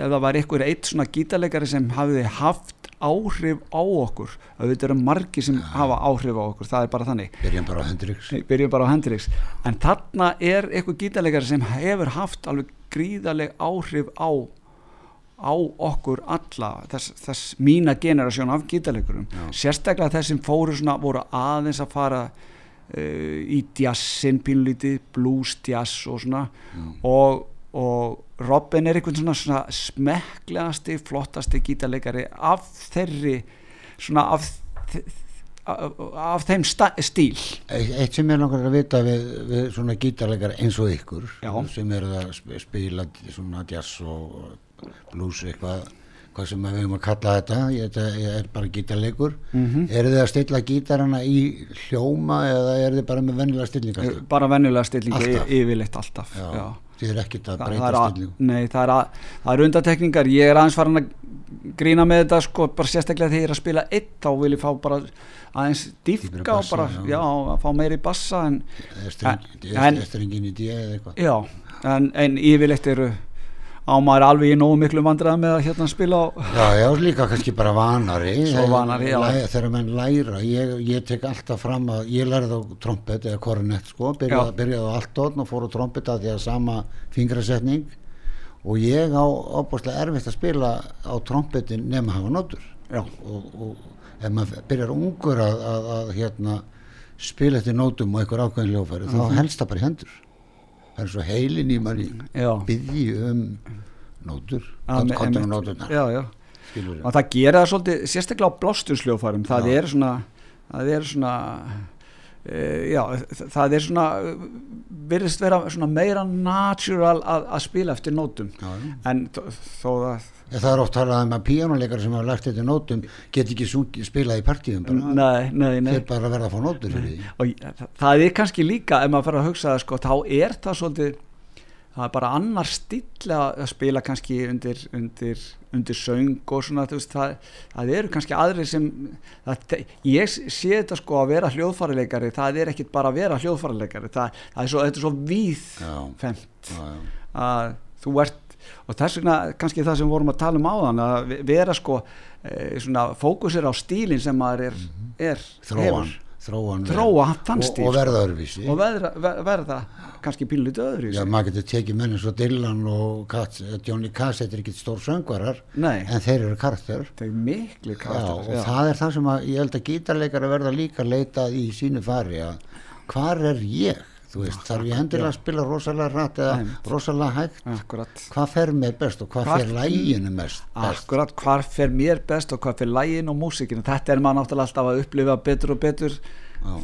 ef 0.00 0.06
það 0.06 0.20
var 0.22 0.38
einhver 0.38 0.64
eitt 0.64 0.88
svona 0.88 1.06
gítarleikari 1.10 1.68
sem 1.68 1.88
hafiði 1.96 2.28
haft 2.38 2.88
áhrif 3.00 3.62
á 3.72 3.80
okkur 3.80 4.34
að 4.60 4.72
þetta 4.72 4.86
eru 4.86 4.96
margir 5.00 5.44
sem 5.44 5.58
hafa 5.72 5.96
áhrif 6.04 6.36
á 6.36 6.44
okkur 6.44 6.68
það 6.68 6.86
er 6.86 6.92
bara 6.92 7.08
þannig 7.08 7.38
byrjum 7.40 7.66
bara 7.70 7.82
á 7.82 7.88
Hendrix. 7.88 8.30
Bara 8.70 8.86
á 8.86 8.92
Hendrix 8.92 9.28
en 9.66 9.78
þarna 9.80 10.30
er 10.38 10.68
einhver 10.68 10.98
gítarleikari 11.00 11.48
sem 11.48 11.64
hefur 11.72 12.12
haft 12.16 12.48
alveg 12.50 12.72
gríðaleg 12.92 13.54
áhrif 13.58 14.12
á 14.20 14.30
á 15.40 15.54
okkur 15.56 16.20
alla 16.28 16.70
þess, 16.92 17.14
þess 17.16 17.54
mína 17.58 17.96
generasjón 17.96 18.52
af 18.52 18.66
gítarleikurum 18.68 19.26
Já. 19.32 19.44
sérstaklega 19.62 20.12
þess 20.18 20.34
sem 20.34 20.42
fóru 20.44 20.76
svona 20.76 20.98
voru 21.00 21.24
aðeins 21.32 21.80
að 21.80 21.94
fara 21.94 22.22
í 22.98 23.60
jazzin 23.78 24.40
pínlítið, 24.44 24.98
blues 25.14 25.56
jazz 25.66 26.06
og 26.10 26.20
svona. 26.24 26.46
Og, 27.06 27.46
og 27.76 28.42
Robin 28.48 28.88
er 28.90 28.98
einhvern 28.98 29.18
svona, 29.20 29.34
svona 29.36 29.62
smekklegasti, 29.70 30.98
flottasti 31.06 31.60
gítarleikari 31.64 32.24
af 32.32 32.64
þeirri 32.90 33.36
svona 34.00 34.24
af, 34.34 34.48
af, 35.68 36.00
af 36.16 36.46
þeim 36.48 36.64
stíl. 36.64 37.36
Eitt 37.68 38.16
sem 38.16 38.32
ég 38.32 38.40
langar 38.40 38.64
að 38.66 38.76
vita 38.78 39.02
við, 39.06 39.28
við 39.50 39.70
svona 39.76 39.96
gítarleikar 40.00 40.56
eins 40.58 40.80
og 40.80 40.90
ykkur 40.96 41.28
Já. 41.44 41.52
sem 41.74 41.92
eru 41.92 42.14
að 42.16 42.32
sp- 42.34 42.58
spila 42.64 43.06
svona 43.28 43.64
jazz 43.68 44.00
og 44.00 44.56
blues 45.12 45.44
eitthvað 45.44 45.84
hvað 46.34 46.46
sem 46.46 46.62
við 46.62 46.76
höfum 46.78 46.94
að 46.96 47.00
kalla 47.06 47.32
þetta 47.40 47.56
ég, 47.74 47.96
ég 48.20 48.36
er 48.40 48.46
bara 48.54 48.68
gítarleikur 48.76 49.32
Mhm. 49.52 49.88
eru 49.90 50.08
þið 50.12 50.20
að 50.22 50.28
stilla 50.32 50.60
gítarana 50.60 51.22
í 51.26 51.40
hljóma 51.88 52.38
eða 52.50 52.74
eru 52.86 52.96
þið 53.00 53.06
bara 53.06 53.20
með 53.26 53.40
vennilega 53.42 53.66
stillingar 53.66 54.20
bara 54.28 54.46
venjulega 54.48 54.84
stillingu 54.84 55.16
Alltaf? 55.18 55.48
y- 55.50 55.58
yfirleitt 55.60 55.96
alltaf 55.96 56.36
já, 56.36 56.46
já. 56.54 56.66
þið 57.00 57.10
eru 57.10 57.20
ekkert 57.24 57.48
að 57.48 57.58
það, 57.58 57.66
breyta 57.66 57.88
er 57.90 57.98
stillingu 58.12 58.32
nei, 58.38 58.66
það, 58.68 58.82
er 58.82 58.94
að, 58.94 59.06
það 59.44 59.52
er 59.54 59.64
undatekningar 59.66 60.26
ég 60.36 60.50
er 60.50 60.56
aðeins 60.62 60.74
farin 60.78 60.96
að 61.02 61.10
grína 61.76 62.04
með 62.06 62.22
þetta 62.24 62.40
sko, 62.46 62.66
bara 62.78 62.88
sérstaklega 62.88 63.30
þegar 63.30 63.40
ég 63.40 63.48
er 63.50 63.54
að 63.56 63.60
spila 63.60 63.84
eitt 63.90 64.10
þá 64.22 64.30
vil 64.40 64.52
ég 64.54 64.60
fá 64.62 64.70
bara 64.80 65.00
aðeins 65.50 65.80
dýfka 66.06 66.38
og 66.38 66.46
bassa, 66.46 66.76
bara, 66.76 66.88
já. 66.88 67.10
já, 67.10 67.58
fá 67.58 67.72
meiri 67.74 67.96
bassa 67.98 68.44
en, 68.46 68.62
En- 69.24 69.98
en, 71.84 72.12
en 72.14 72.36
yfirleitt 72.38 72.86
eru 72.86 73.10
á 73.90 73.96
maður 73.98 74.24
alveg 74.28 74.52
í 74.54 74.56
nógu 74.60 74.76
miklu 74.78 75.02
vandræða 75.02 75.40
með 75.42 75.54
að 75.56 75.64
hérna 75.66 75.86
spila 75.90 76.20
á 76.22 76.26
Já, 76.54 76.66
já, 76.80 76.88
líka 77.02 77.26
kannski 77.30 77.52
bara 77.58 77.72
vanari. 77.74 78.34
Svo 78.46 78.66
vanari, 78.70 79.10
já. 79.10 79.18
Læ, 79.20 79.46
Þegar 79.50 79.70
menn 79.74 79.90
læra, 79.98 80.40
ég, 80.46 80.74
ég 80.86 81.04
tek 81.08 81.24
alltaf 81.26 81.60
fram 81.66 81.88
að 81.90 82.06
ég 82.14 82.28
lærði 82.30 82.54
á 82.54 82.60
trompet 82.86 83.26
eða 83.26 83.40
kornett 83.42 83.90
sko, 83.90 84.12
byrjaði, 84.20 84.54
byrjaði 84.60 84.86
á 84.86 84.94
allt 85.00 85.18
og 85.26 85.48
fór 85.50 85.66
á 85.66 85.68
trompet 85.74 86.08
að 86.14 86.22
því 86.24 86.32
að 86.36 86.42
sama 86.46 86.78
fingrasetning. 87.16 87.84
Og 88.64 88.76
ég 88.78 89.10
á 89.16 89.24
opaslega 89.24 90.02
erfitt 90.06 90.28
að 90.28 90.36
spila 90.36 90.70
á 91.02 91.14
trompetin 91.24 91.86
nema 91.90 92.12
að 92.12 92.18
hafa 92.20 92.34
notur. 92.38 92.64
Já, 92.92 93.00
og, 93.24 93.52
og 93.56 93.76
ef 94.20 94.30
maður 94.36 94.64
byrjar 94.68 94.90
ungur 94.92 95.38
að, 95.40 95.62
að, 95.74 95.86
að 95.98 96.10
hérna 96.18 96.56
spila 97.20 97.58
eftir 97.60 97.76
nótum 97.76 98.14
og 98.16 98.20
einhver 98.22 98.42
ákveðin 98.46 98.74
hljófæri 98.74 99.06
Mhm. 99.08 99.16
þá 99.16 99.38
helst 99.40 99.60
það 99.60 99.68
bara 99.70 99.80
í 99.80 99.84
hendur 99.84 100.12
það 101.00 101.06
er 101.06 101.12
svo 101.14 101.24
heilin 101.24 101.70
í 101.72 101.78
manni. 101.82 102.08
Já. 102.36 102.50
byggji 102.68 103.06
um 103.30 103.44
nótur 104.28 104.66
kontur 104.86 105.46
og 105.46 105.48
nóturnar. 105.48 105.92
Já, 105.92 106.04
já. 106.12 106.24
og 107.02 107.14
það 107.14 107.30
gera 107.32 107.62
það 107.62 107.70
svolítið 107.72 108.02
sérstaklega 108.12 108.50
á 108.52 108.60
blástursljófarum. 108.60 109.46
Það 109.48 109.70
Já. 109.70 109.78
er 109.78 109.88
svona 109.94 110.10
það 110.70 110.92
er 110.96 111.06
svona 111.08 111.32
e, 112.44 112.60
já, 112.92 113.02
það 113.56 113.76
er 113.78 113.86
svona 113.86 114.06
virðist 115.10 115.42
vera 115.42 115.62
svona 115.72 115.88
meira 115.90 116.24
natural 116.28 117.18
að, 117.24 117.48
að 117.48 117.64
spila 117.64 117.96
eftir 117.96 118.14
nótum. 118.14 118.52
En 119.08 119.24
þó, 119.80 119.90
að 120.12 120.28
það 120.50 120.68
er 120.72 120.82
oft 120.84 120.94
talað 120.96 121.24
um 121.26 121.34
að 121.36 121.46
píjónuleikar 121.48 122.02
sem 122.02 122.16
hafa 122.18 122.28
lært 122.30 122.48
þetta 122.48 122.66
nótum 122.66 123.02
get 123.32 123.54
ekki 123.54 123.70
spilað 124.06 124.42
í 124.42 124.46
partíum 124.46 124.84
bara. 124.86 125.14
nei, 125.20 125.50
nei, 125.52 125.80
nei. 125.80 125.96
Þeir 125.96 126.06
bara 126.10 126.32
verða 126.34 126.50
að 126.50 126.54
fá 126.54 126.60
nótur 126.66 126.94
fyrir 126.94 127.08
því. 127.08 127.32
Og 127.38 127.90
það- 128.00 128.24
er 128.26 128.36
kannski 128.40 128.66
líka 128.66 129.04
ef 129.04 129.10
maður 129.10 129.24
fer 129.30 129.40
að 129.40 129.50
hugsa 129.50 129.74
það 129.74 129.82
sko, 129.84 129.98
þá 129.98 130.14
er 130.26 130.56
það 130.60 130.80
svolítið 130.82 131.18
það 131.90 132.04
er 132.06 132.12
bara 132.14 132.28
annar 132.38 132.68
stíl 132.70 133.32
að 133.34 133.64
spila 133.70 134.02
kannski 134.04 134.36
undir, 134.48 134.78
undir, 134.96 135.40
undir 135.74 135.98
söng 135.98 136.36
og 136.46 136.62
svona 136.64 136.86
þú 136.90 136.98
veist, 137.00 137.14
það, 137.14 137.32
það 137.74 137.92
eru 137.98 138.12
kannski 138.14 138.36
aðrir 138.38 138.68
sem 138.70 138.86
það, 139.46 139.74
ég 140.06 140.30
sé 140.30 140.70
þetta 140.76 141.00
sko 141.00 141.18
að 141.22 141.32
vera 141.34 141.50
hljóðfærileikari 141.50 142.30
það 142.36 142.60
er 142.62 142.72
ekkit 142.74 142.92
bara 142.94 143.10
að 143.10 143.18
vera 143.24 143.40
hljóðfærileikari 143.42 144.12
það, 144.14 144.38
það 144.54 144.62
er 144.62 144.72
svo, 144.74 144.84
þetta 144.86 145.02
er 145.02 145.06
svo 145.06 145.12
víðfemt 145.32 146.72
að 147.34 147.74
þú 148.04 148.14
ert 148.24 148.49
og 148.86 148.96
þess 148.98 149.20
vegna 149.20 149.36
kannski 149.60 149.84
það 149.86 150.00
sem 150.02 150.10
vorum 150.10 150.32
að 150.34 150.40
tala 150.44 150.60
um 150.62 150.70
áðan 150.72 151.04
að 151.04 151.28
ve- 151.34 151.42
vera 151.52 151.76
sko 151.76 152.00
e, 152.44 152.80
svona 152.80 153.08
fókusir 153.20 153.64
á 153.68 153.72
stílinn 153.76 154.20
sem 154.22 154.36
maður 154.36 154.66
er, 154.70 154.82
er 155.32 155.46
þróan, 155.68 156.10
þróan 156.40 156.86
Þróa 156.88 157.24
þann 157.44 157.60
og, 157.60 157.66
stíl, 157.68 157.84
og 157.84 157.92
verða 157.98 158.20
öðruvísi. 158.24 158.62
Og 158.72 158.78
verða, 158.80 159.10
ver- 159.20 159.42
verða 159.44 159.80
kannski 160.24 160.46
pínlítið 160.48 160.86
öðru 160.86 161.10
í 161.10 161.14
Já, 161.16 161.22
maður 161.28 161.50
getur 161.50 161.66
tekið 161.74 161.98
menn 162.00 162.14
eins 162.16 162.24
og 162.28 162.34
Dylan 162.36 162.80
og 162.88 163.22
Katz, 163.32 163.60
Johnny 163.86 164.08
Cass, 164.12 164.40
þetta 164.42 164.56
er 164.56 164.62
ekki 164.64 164.74
stór 164.76 165.00
söngvarar 165.04 165.60
Nei, 165.80 166.02
en 166.08 166.20
þeir 166.24 166.46
eru 166.48 166.56
karakter. 166.60 167.06
Það 167.16 167.26
er 167.28 167.36
miklu 167.48 167.94
já, 167.96 168.00
karakter 168.04 168.56
og 168.56 168.64
það 168.68 168.90
er 168.92 169.00
það 169.00 169.14
sem 169.16 169.30
að, 169.34 169.46
ég 169.52 169.62
held 169.62 169.76
að 169.80 169.84
gítarleikar 169.90 170.48
verða 170.52 170.72
líka 170.76 171.04
leitað 171.08 171.56
í 171.60 171.66
sínu 171.76 172.02
fari 172.04 172.40
að 172.44 172.56
hvar 173.12 173.40
er 173.52 173.60
ég 173.64 174.02
þú 174.30 174.44
veist, 174.44 174.60
þarf 174.68 174.84
ég 174.86 174.98
endilega 175.00 175.28
að 175.32 175.36
spila 175.40 175.64
rosalega 175.66 176.08
rætt 176.14 176.38
eða 176.38 176.52
Einmitt. 176.60 176.90
rosalega 176.92 177.30
hægt? 177.40 177.60
Akkurat, 177.74 178.22
hvað 178.34 178.48
fer 178.54 178.72
mér 178.82 178.92
best 179.00 179.22
og 179.24 179.28
hvað 179.32 179.48
Hvar- 179.50 179.64
fer 179.64 179.72
læginu 179.80 180.30
mest 180.30 180.62
best? 180.74 180.90
Akkurat, 180.90 181.34
hvar 181.42 181.62
fer 181.66 181.88
mér 181.90 182.20
best 182.26 182.52
og 182.54 182.60
hvað 182.60 182.78
fer 182.84 182.86
lægin 182.94 183.28
og 183.32 183.36
músikinu 183.42 183.82
þetta 183.82 184.12
er 184.14 184.22
maður 184.22 184.40
náttúrulega 184.42 184.68
alltaf 184.68 184.90
að 184.92 185.02
upplifa 185.04 185.36
betur 185.50 185.74
og 185.74 185.80
betur. 185.82 186.14
Já, 186.60 186.76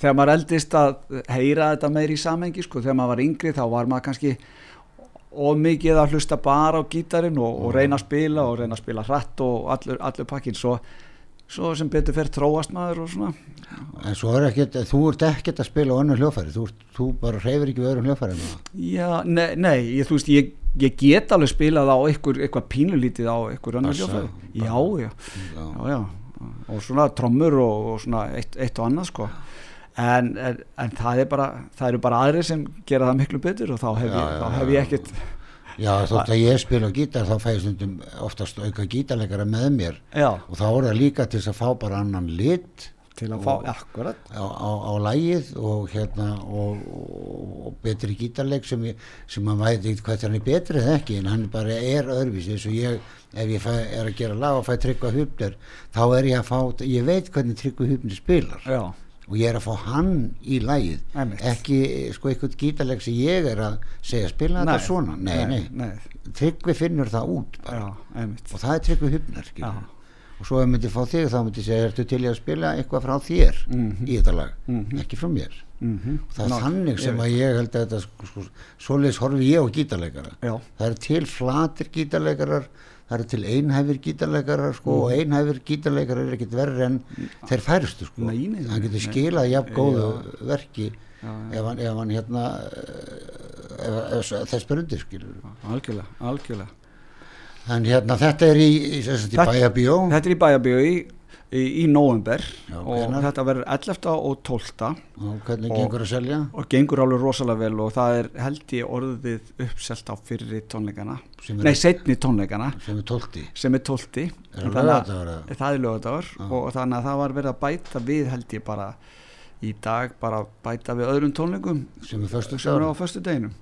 þegar 0.00 0.14
maður 0.14 0.32
eldist 0.36 0.74
að 0.78 1.22
heyra 1.34 1.70
þetta 1.76 1.90
meir 1.96 2.12
í 2.14 2.18
samengi 2.20 2.62
sko, 2.62 2.80
þegar 2.84 2.94
maður 3.00 3.08
var 3.14 3.24
yngri 3.24 3.52
þá 3.56 3.64
var 3.70 3.86
maður 3.90 4.04
kannski 4.10 4.36
of 5.34 5.56
mikið 5.58 5.96
að 5.98 6.12
hlusta 6.14 6.36
bara 6.38 6.78
á 6.78 6.82
gítarinn 6.86 7.38
og, 7.42 7.56
og 7.66 7.72
reyna 7.74 7.96
að 7.98 8.04
spila 8.04 8.44
og 8.46 8.60
reyna 8.60 8.76
að 8.76 8.82
spila 8.84 9.02
hratt 9.02 9.40
og 9.42 9.64
allur, 9.74 9.98
allur 10.00 10.28
pakkin 10.30 10.54
svo, 10.54 10.76
svo 11.48 11.74
sem 11.76 11.88
betur 11.92 12.14
fer 12.16 12.30
tróast 12.32 12.72
maður 12.74 13.04
og 13.04 13.10
svona. 13.12 13.32
En 14.04 14.14
svo 14.18 14.32
er 14.38 14.48
ekkert, 14.50 14.76
þú 14.88 15.00
ert 15.10 15.22
ekkert 15.26 15.60
að 15.62 15.68
spila 15.70 15.94
á 15.96 16.00
önnur 16.02 16.20
hljófæri, 16.20 16.52
þú, 16.54 16.66
ert- 16.68 16.84
þú 16.96 17.06
bara 17.20 17.40
hreyfir 17.42 17.70
ekki 17.72 17.82
við 17.82 17.90
öðrum 17.92 18.08
hljófæri 18.08 18.36
Já, 18.94 19.08
nei, 19.26 19.54
nei 19.56 19.78
ég, 19.98 20.06
þú 20.08 20.18
veist, 20.18 20.28
ég, 20.30 20.52
ég 20.82 20.96
get 21.00 21.32
alveg 21.34 21.50
spilað 21.52 21.90
á 21.90 21.96
einhver, 22.06 22.38
eitthvað 22.44 22.68
pínulítið 22.74 23.30
á 23.30 23.36
einhver 23.50 23.78
annar 23.80 23.96
hljófæri 23.98 24.28
já, 24.54 24.74
já, 25.02 25.10
já, 25.56 25.66
já, 25.94 25.98
og 26.68 26.82
svona 26.84 27.08
trommur 27.16 27.56
og, 27.64 27.88
og 27.94 28.00
svona 28.04 28.26
eitt, 28.38 28.56
eitt 28.60 28.78
og 28.78 28.88
annað 28.90 29.10
sko. 29.10 29.28
En, 29.94 30.32
en, 30.42 30.56
en 30.82 30.90
það 30.98 31.20
er 31.22 31.28
bara 31.30 31.44
það 31.78 31.88
eru 31.92 31.98
bara 32.02 32.22
aðrir 32.26 32.46
sem 32.48 32.64
gera 32.86 33.12
það 33.12 33.20
miklu 33.20 33.38
betur 33.44 33.70
og 33.76 33.78
þá 33.78 33.90
hef 34.00 34.08
Já, 34.10 34.16
ég, 34.18 34.24
já, 34.32 34.38
þá 34.42 34.56
hef 34.58 34.72
ég 34.74 34.80
ekkert 34.88 35.12
já 35.80 35.92
þótt 36.10 36.32
að 36.32 36.40
ég 36.40 36.58
spila 36.62 36.90
gítar 36.94 37.28
þá 37.28 37.36
fæ 37.42 37.50
ég 37.52 37.62
stundum 37.64 37.94
oftast 38.24 38.58
auka 38.62 38.88
gítarleikara 38.90 39.46
með 39.48 39.68
mér. 39.78 40.00
Já, 40.14 40.30
og 40.34 40.58
þá 40.58 40.66
er 40.70 40.88
það 40.88 40.98
líka 41.00 41.28
til 41.30 41.44
að 41.44 41.60
fá 41.60 41.68
bara 41.84 42.02
annan 42.04 42.28
lit. 42.38 42.90
Til 43.14 43.28
að 43.30 43.44
fá, 43.46 43.52
akkurat. 43.70 44.30
Á, 44.34 44.42
á, 44.42 44.70
á 44.90 44.92
lægið 45.04 45.52
og 45.62 45.92
hérna 45.92 46.32
og, 46.42 46.80
og, 47.68 47.68
betri 47.84 48.16
gítarleik 48.18 48.66
sem, 48.66 48.88
ég, 48.90 49.04
sem 49.30 49.44
maður 49.46 49.68
veit 49.68 49.86
eitthvað 49.86 50.08
hvað 50.08 50.24
hann 50.26 50.34
er 50.40 50.42
betri 50.48 50.80
eða 50.80 50.96
ekki 50.98 51.20
en 51.20 51.30
hann 51.30 51.44
bara 51.52 51.76
er 51.78 52.10
öðruvísi. 52.10 52.56
Eins 52.56 52.66
og 52.66 52.74
ég 52.74 52.98
ef 53.30 53.54
ég 53.54 53.62
fæ, 53.62 53.70
er 53.70 54.10
að 54.10 54.18
gera 54.18 54.38
lag 54.38 54.58
og 54.58 54.66
fæ 54.66 54.74
tryggva 54.82 55.12
hupnir 55.14 55.54
þá 55.94 56.02
er 56.18 56.28
ég 56.32 56.42
að 56.42 56.50
fá, 56.50 56.58
ég 56.90 57.06
veit 57.06 57.30
hvernig 57.30 57.60
tryggva 57.62 57.88
hupnir 57.92 58.18
spilar. 58.18 58.66
Já, 58.66 58.82
og 59.28 59.36
ég 59.40 59.48
er 59.48 59.56
að 59.56 59.64
fá 59.64 59.74
hann 59.86 60.34
í 60.44 60.58
lægið 60.60 61.00
ekki 61.40 61.78
sko 62.12 62.28
eitthvað 62.28 62.56
gítarleik 62.60 63.00
sem 63.04 63.14
ég 63.14 63.46
er 63.54 63.62
að 63.70 63.78
segja 64.04 64.28
spila 64.28 64.64
Nei, 64.64 64.74
þetta 64.74 64.86
svona. 64.86 65.16
Nei, 65.16 65.44
nei, 65.48 65.62
nei, 65.72 65.90
tryggvi 66.36 66.74
finnur 66.76 67.08
það 67.12 67.32
út 67.38 67.58
bara. 67.64 67.80
Já, 68.14 68.28
og 68.52 68.60
það 68.60 68.74
er 68.74 68.84
tryggvi 68.88 69.12
hupnir 69.16 69.50
Já. 69.56 69.70
og 70.40 70.46
svo 70.48 70.58
ef 70.60 70.66
ég 70.66 70.72
myndi 70.74 70.90
fá 70.92 71.02
þig 71.08 71.28
þá 71.32 71.38
myndi 71.46 71.62
ég 71.62 71.68
segja 71.70 71.88
ertu 71.88 72.04
til 72.10 72.22
að 72.28 72.36
spila 72.40 72.74
eitthvað 72.76 73.04
frá 73.06 73.14
þér 73.22 73.60
Mhm. 73.68 74.04
í 74.06 74.16
þetta 74.18 74.34
lag, 74.34 74.50
Mhm. 74.68 74.98
ekki 75.00 75.16
frá 75.16 75.28
mér. 75.32 75.52
Mm 75.80 76.18
það 76.32 76.44
er 76.44 76.60
þannig 76.62 76.98
sem 77.00 77.16
að 77.18 77.30
ég 77.38 77.56
held 77.56 77.70
að 77.72 77.86
þetta 77.86 78.00
sko, 78.00 78.26
sko, 78.26 78.42
svoleiðis 78.78 79.18
horfi 79.18 79.48
ég 79.50 79.60
á 79.60 79.66
gítarleikara. 79.70 80.32
Það 80.40 80.86
eru 80.86 80.94
til 80.94 81.24
flatir 81.26 81.88
gítarleikarar 81.92 82.66
það 83.08 83.16
eru 83.18 83.26
til 83.34 83.42
einhæfir 83.44 83.98
gítarleikarar 84.06 84.76
sko, 84.78 84.98
og 85.04 85.12
einhæfir 85.16 85.60
gítarleikarar 85.70 86.28
er 86.30 86.36
ekkit 86.38 86.54
verri 86.56 86.86
en 86.86 87.00
þeir 87.48 87.64
færustu 87.64 88.08
sko. 88.08 88.28
Hann 88.28 88.84
getur 88.86 89.04
skilað 89.08 89.50
jafn 89.52 89.74
góðu 89.76 90.06
verki 90.48 90.92
Já, 91.24 91.32
ef 91.56 91.64
hann, 91.64 91.78
ef 91.80 91.94
hann 91.96 92.10
hérna 92.12 92.40
eh, 92.68 93.44
ef, 93.80 94.18
ef, 94.20 94.32
þess 94.50 94.66
ber 94.68 94.80
undir 94.82 95.00
skilur 95.00 95.36
algjörlega, 95.72 96.04
algjörlega. 96.20 96.74
En 97.72 97.86
hérna 97.88 98.16
þetta 98.20 98.50
er 98.52 98.60
í, 98.60 98.66
í, 98.68 98.98
í, 98.98 98.98
í 99.00 99.14
Þetta- 99.32 99.46
er 100.18 100.34
í 100.34 100.40
bæjabíu 100.42 100.82
í, 100.84 100.94
í, 101.54 101.62
í 101.82 101.84
november 101.90 102.42
Já, 102.42 102.78
og 102.80 102.98
hvenær? 102.98 103.24
þetta 103.28 103.44
verður 103.48 103.66
11. 103.76 104.14
og 104.14 104.38
12. 104.46 104.88
og 105.20 105.40
hvernig 105.46 105.70
Og- 105.70 105.78
gengur 105.78 106.04
að 106.04 106.10
selja 106.10 106.38
og 106.52 106.68
gengur 106.72 107.02
alveg 107.04 107.22
rosalega 107.22 107.60
vel 107.62 107.80
og 107.84 107.92
það 107.94 108.18
er 108.20 108.30
held 108.44 108.74
ég 108.78 108.94
orðið 108.98 109.52
uppselt 109.68 110.10
á 110.10 110.14
fyrri 110.18 110.62
tónleikana 110.74 111.18
er, 111.18 111.54
nei, 111.62 111.74
setni 111.78 112.16
tónleikana 112.16 112.72
sem 112.84 112.98
er 112.98 113.06
tólti 113.08 113.44
sem 113.54 113.74
er 113.74 113.84
12. 113.86 114.24
er 114.54 114.70
það 114.74 114.88
lögadagur 114.90 115.54
það 115.54 115.68
er 115.78 115.84
lögadagur 115.84 116.32
og 116.50 116.72
þannig 116.74 116.98
að 116.98 117.08
það 117.10 117.20
var 117.22 117.36
verið 117.38 117.52
að 117.52 117.60
bæta 117.66 118.04
við 118.10 118.32
held 118.34 118.58
ég 118.58 118.64
bara 118.64 118.88
í 119.64 119.74
dag 119.80 120.18
bara 120.20 120.42
bæta 120.64 120.96
við 120.98 121.12
öðrum 121.12 121.32
tónleikum 121.36 121.86
sem 122.02 122.22
er 122.22 122.28
sem 122.58 122.74
eru 122.74 122.90
á 122.90 122.94
föstu 122.98 123.22
deginum 123.22 123.54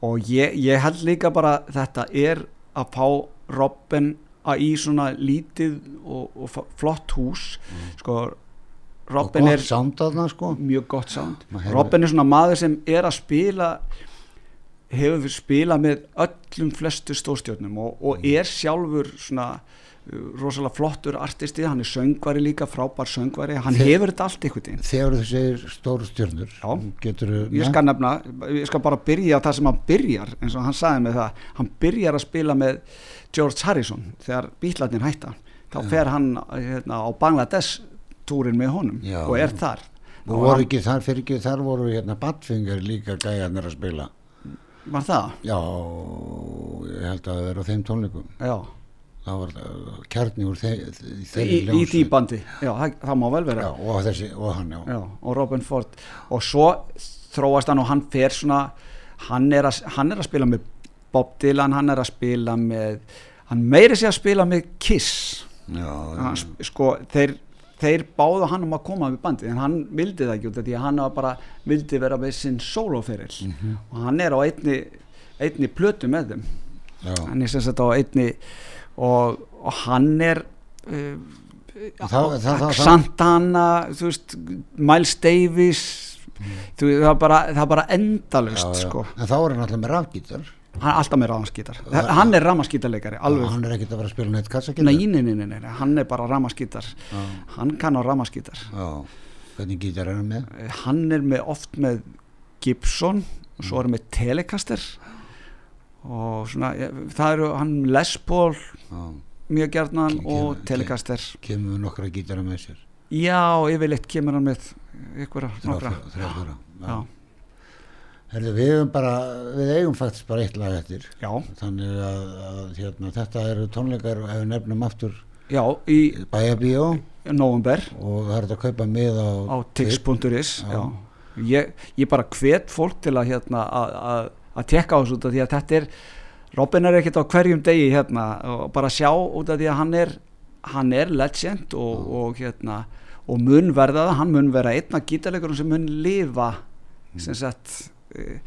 og 0.00 0.18
ég, 0.30 0.54
ég 0.56 0.80
held 0.80 1.02
líka 1.04 1.30
bara 1.34 1.58
þetta 1.68 2.06
er 2.14 2.46
að 2.78 2.94
fá 2.94 3.06
að 3.50 4.14
í 4.58 4.76
svona 4.76 5.10
lítið 5.16 5.78
og, 6.04 6.30
og 6.36 6.66
flott 6.76 7.10
hús 7.16 7.58
sko 7.98 8.16
og 8.24 8.36
Robin 9.10 9.42
gott 9.42 9.52
er 9.52 9.58
sánd 9.58 9.96
þarna 9.98 10.28
sko. 10.30 10.52
mjög 10.54 10.84
gott 10.88 11.10
sound. 11.10 11.36
Hefur- 11.52 11.72
Robin 11.74 12.02
er 12.04 12.08
svona 12.12 12.24
maður 12.30 12.56
sem 12.56 12.76
er 12.86 13.02
að 13.02 13.16
spila 13.18 13.80
hefur 14.90 15.28
spilað 15.30 15.80
með 15.84 16.04
öllum 16.16 16.70
flestu 16.74 17.14
stórstjórnum 17.14 17.76
og, 17.78 17.96
og 18.02 18.18
Mm. 18.18 18.24
er 18.38 18.44
sjálfur 18.44 19.10
svona 19.18 19.60
rosalega 20.40 20.72
flottur 20.74 21.16
artisti, 21.20 21.62
hann 21.68 21.80
er 21.82 21.86
söngvari 21.86 22.40
líka 22.42 22.66
frábær 22.66 23.06
söngvari, 23.06 23.54
hann 23.62 23.74
Þe- 23.76 23.84
hefur 23.90 24.10
þetta 24.10 24.24
allt 24.26 24.44
einhvern 24.46 24.64
veginn. 24.66 24.82
Þegar 24.88 25.12
þú 25.18 25.26
segir 25.28 25.58
stóru 25.70 26.08
stjörnur 26.08 26.48
Já. 26.56 26.70
getur 27.04 27.32
ég 27.52 27.66
skal 27.68 27.84
nefna, 27.84 28.12
ég 28.48 28.66
skal 28.66 28.80
bara 28.80 28.96
byrja 28.96 29.40
það 29.44 29.52
sem 29.58 29.66
hann 29.70 29.80
byrjar, 29.86 30.34
eins 30.40 30.56
og 30.56 30.64
hann 30.64 30.72
sagði 30.80 31.04
með 31.06 31.14
það. 31.20 31.30
Hann 31.60 31.70
byrjar 31.84 32.14
að 32.18 32.24
spila 32.24 32.54
með 32.54 32.80
George 33.32 33.62
Harrison 33.68 34.02
þegar 34.24 34.50
bítlarnir 34.60 35.00
hætta. 35.04 35.34
Þá 35.70 35.78
fer 35.92 36.06
hann 36.10 36.32
hérna, 36.50 36.96
á 37.06 37.08
Bangladesh 37.20 37.80
túrin 38.26 38.56
með 38.58 38.72
honum 38.74 39.00
Já. 39.04 39.22
og 39.28 39.36
er 39.38 39.48
þar. 39.54 39.78
Og 40.26 40.40
voru 40.42 40.64
ekki 40.64 40.80
þar 40.82 41.00
fyrir 41.02 41.22
ekki 41.22 41.38
þar 41.42 41.62
voru 41.62 41.86
hérna 41.92 42.16
Badfinger 42.18 42.80
líka 42.82 43.16
gæjarnir 43.18 43.66
að 43.68 43.76
spila. 43.76 44.08
Var 44.90 45.02
það? 45.06 45.30
já, 45.44 45.56
ég 46.90 47.02
held 47.06 47.20
að 47.28 47.34
það 47.36 47.46
vera 47.46 47.60
á 47.62 47.68
þeim 47.68 47.82
tónleikum. 47.84 48.24
Já, 48.40 48.56
það 49.30 49.40
var 49.40 49.54
uh, 49.62 50.02
kjarni 50.12 50.44
úr 50.50 50.58
þeir, 50.60 50.82
í, 50.82 51.24
þeirri 51.30 51.56
í 51.56 51.62
hljómsveit. 51.64 51.90
því 51.94 52.02
bandi. 52.12 52.40
Já, 52.66 52.70
það, 52.82 52.94
það 53.06 53.18
má 53.22 53.26
vel 53.36 53.44
vera. 53.48 53.64
Já, 53.66 53.70
og 53.94 54.00
þessi, 54.08 54.30
og 54.36 54.54
hann 54.58 54.70
já, 54.76 54.80
Já, 54.90 55.00
og 55.22 55.36
Robin 55.40 55.64
Ford. 55.66 55.98
Og 56.34 56.42
svo 56.44 56.68
þróast 57.34 57.70
hann 57.70 57.82
og 57.84 57.88
hann 57.90 58.04
fer 58.12 58.34
svona 58.34 58.60
hann 59.30 59.50
er 59.52 59.68
að, 59.68 59.82
hann 59.96 60.10
er 60.14 60.20
að 60.22 60.26
spila 60.30 60.46
með 60.48 60.66
Bob 61.12 61.34
Dylan, 61.42 61.72
hann 61.76 61.90
er 61.92 62.00
að 62.00 62.08
spila 62.12 62.54
með 62.56 63.00
hann 63.50 63.62
meiri 63.70 63.96
sig 63.98 64.08
að 64.10 64.18
spila 64.20 64.44
með 64.48 64.66
Kiss. 64.82 65.10
Já, 65.70 65.86
hann, 66.18 66.38
sko, 66.66 66.92
þeir, 67.12 67.34
þeir 67.82 68.04
báðu 68.18 68.46
hann 68.50 68.64
um 68.66 68.74
að 68.78 68.82
koma 68.86 69.08
við 69.12 69.20
bandið 69.24 69.50
en 69.52 69.60
hann 69.62 69.76
vildi 69.98 70.26
það 70.26 70.34
ekki 70.38 70.48
út 70.50 70.58
af 70.62 70.66
því 70.66 70.74
að 70.78 70.84
hann 70.86 71.02
var 71.04 71.12
bara 71.18 71.34
vildi 71.70 72.00
vera 72.02 72.18
með 72.22 72.34
sinn 72.38 72.58
sólóferill 72.62 73.36
Mhm. 73.46 73.76
og 73.90 74.02
hann 74.06 74.20
er 74.20 74.34
á 74.34 74.38
einni 74.44 74.78
einni 75.40 75.68
plötu 75.72 76.08
með 76.12 76.32
þeim. 76.34 76.42
Já, 77.04 77.14
hann 77.28 77.42
er 77.42 77.48
sem 77.48 77.62
sagt 77.64 77.80
á 77.80 77.86
einni 77.94 78.26
og, 78.96 79.40
og 79.60 79.72
hann 79.84 80.10
er 80.24 80.42
uh, 80.88 81.16
þá- 82.00 82.72
Santana 82.76 83.66
þú 83.96 84.12
Miles 84.76 85.14
Davis 85.22 85.82
þú, 86.40 86.86
veist, 86.88 87.02
það, 87.02 87.10
er 87.10 87.18
bara, 87.20 87.42
það 87.56 87.68
bara 87.74 87.84
endalust 87.96 88.80
sko. 88.80 89.04
En 89.16 89.28
þá 89.28 89.36
er 89.36 89.54
hann 89.54 89.62
alltaf 89.66 89.80
með 89.80 89.92
rafgítar. 89.94 90.48
Hann 90.80 90.92
er 90.92 91.00
alltaf 91.02 91.18
með 91.20 91.30
rámaskítar 91.32 91.80
hann 92.20 92.34
er 92.36 92.44
rámaskítarleikari 92.46 93.18
alveg. 93.20 93.48
Hann 93.50 93.64
er 93.66 93.74
ekkert 93.74 93.90
að 93.90 93.98
fara 94.00 94.08
að 94.08 94.14
spila 94.14 94.34
neitt 94.36 94.50
kassagítar? 94.52 94.86
Nei, 94.86 95.06
nei, 95.10 95.34
nei, 95.34 95.58
hann 95.80 95.98
er 95.98 96.06
bara 96.08 96.28
ramaskítar 96.30 96.86
hann 97.56 97.74
kann 97.80 97.98
á 97.98 98.02
ramaskítar 98.06 98.62
hvernig 99.56 99.82
gítar 99.82 100.08
er 100.08 100.20
hann 100.20 100.30
með? 100.30 100.46
hann 100.84 101.02
er 101.12 101.26
með 101.26 101.42
oft 101.52 101.76
með 101.76 102.00
Gibson 102.64 103.24
og 103.58 103.66
svo 103.66 103.80
er 103.80 103.88
hann 103.88 103.96
með 103.98 104.06
Telecaster 104.14 104.84
og 106.04 106.48
svona 106.48 106.72
það 107.12 107.32
eru 107.36 107.48
hann 107.58 107.74
Les 107.92 108.16
Paul 108.26 108.54
Já, 108.54 109.02
mjög 109.50 109.70
Ke- 109.74 110.20
og 110.30 110.64
Telecaster. 110.64 111.20
Kemur 111.42 111.78
nokkra 111.82 112.08
gítara 112.10 112.42
með 112.46 112.58
sér. 112.68 112.76
Já, 113.10 113.40
yfirleitt 113.74 114.06
kemur 114.06 114.36
hann 114.38 114.44
með 114.46 114.68
ykkur 115.24 115.48
nokkra. 115.66 115.90
Þrjá, 116.14 116.28
fjóra 116.34 116.54
já, 116.80 116.98
Herðu, 118.30 118.50
við 118.54 118.68
eigum 118.76 118.90
bara, 118.94 119.12
við 119.58 119.70
eigum 119.80 119.94
faktisk 119.98 120.28
bara 120.30 120.44
eitt 120.46 120.56
lag 120.60 120.76
eftir. 120.78 121.02
Já, 121.18 121.32
Þannig 121.58 121.96
að, 122.06 122.20
að 122.46 122.60
hérna, 122.78 123.10
þetta 123.16 123.42
eru 123.50 123.64
tónleikar 123.74 124.20
ef 124.22 124.36
við 124.36 124.44
nefnum 124.52 124.84
aftur 124.86 125.16
já, 125.50 125.64
í 125.90 125.98
bæjabíó 126.30 126.84
november 127.34 127.82
og 127.98 128.28
það 128.28 128.36
er 128.36 128.44
hægt 128.46 128.54
að 128.54 128.60
kaupa 128.62 128.86
mið 128.86 129.18
á, 129.18 129.30
á 129.50 129.56
tix.is. 129.74 130.52
Ég, 131.40 131.72
ég 131.98 132.08
bara 132.10 132.22
hvet 132.38 132.70
fólk 132.70 133.00
til 133.02 133.16
að 133.18 133.32
hérna 133.32 133.64
að- 133.66 134.30
að 134.56 134.70
tekka 134.74 134.98
á 134.98 135.00
þessu 135.02 135.18
út 135.18 135.28
af 135.28 135.34
því 135.34 135.44
að 135.44 135.52
þetta 135.56 135.78
er 135.80 135.90
Robin 136.58 136.88
er 136.88 136.98
ekkert 136.98 137.20
á 137.22 137.30
hverjum 137.30 137.60
degi 137.62 137.90
hérna 137.92 138.24
og 138.42 138.64
bara 138.74 138.90
sjá 138.90 139.10
út 139.12 139.52
af 139.52 139.60
því 139.60 139.68
að 139.70 139.78
hann 139.82 139.94
er 139.94 140.16
hann 140.70 140.90
er 140.92 141.12
legend 141.14 141.76
og, 141.78 142.08
og 142.20 142.40
hérna 142.40 142.82
og 143.30 143.38
mun 143.38 143.70
verða 143.76 144.08
það, 144.08 144.16
hann 144.18 144.32
mun 144.34 144.50
vera 144.52 144.74
einna 144.74 145.00
gítarleikurum 145.06 145.56
sem 145.56 145.70
mun 145.70 145.86
lifa 146.02 146.50
sem 147.16 147.36
sagt 147.38 147.76
uh, 148.18 148.40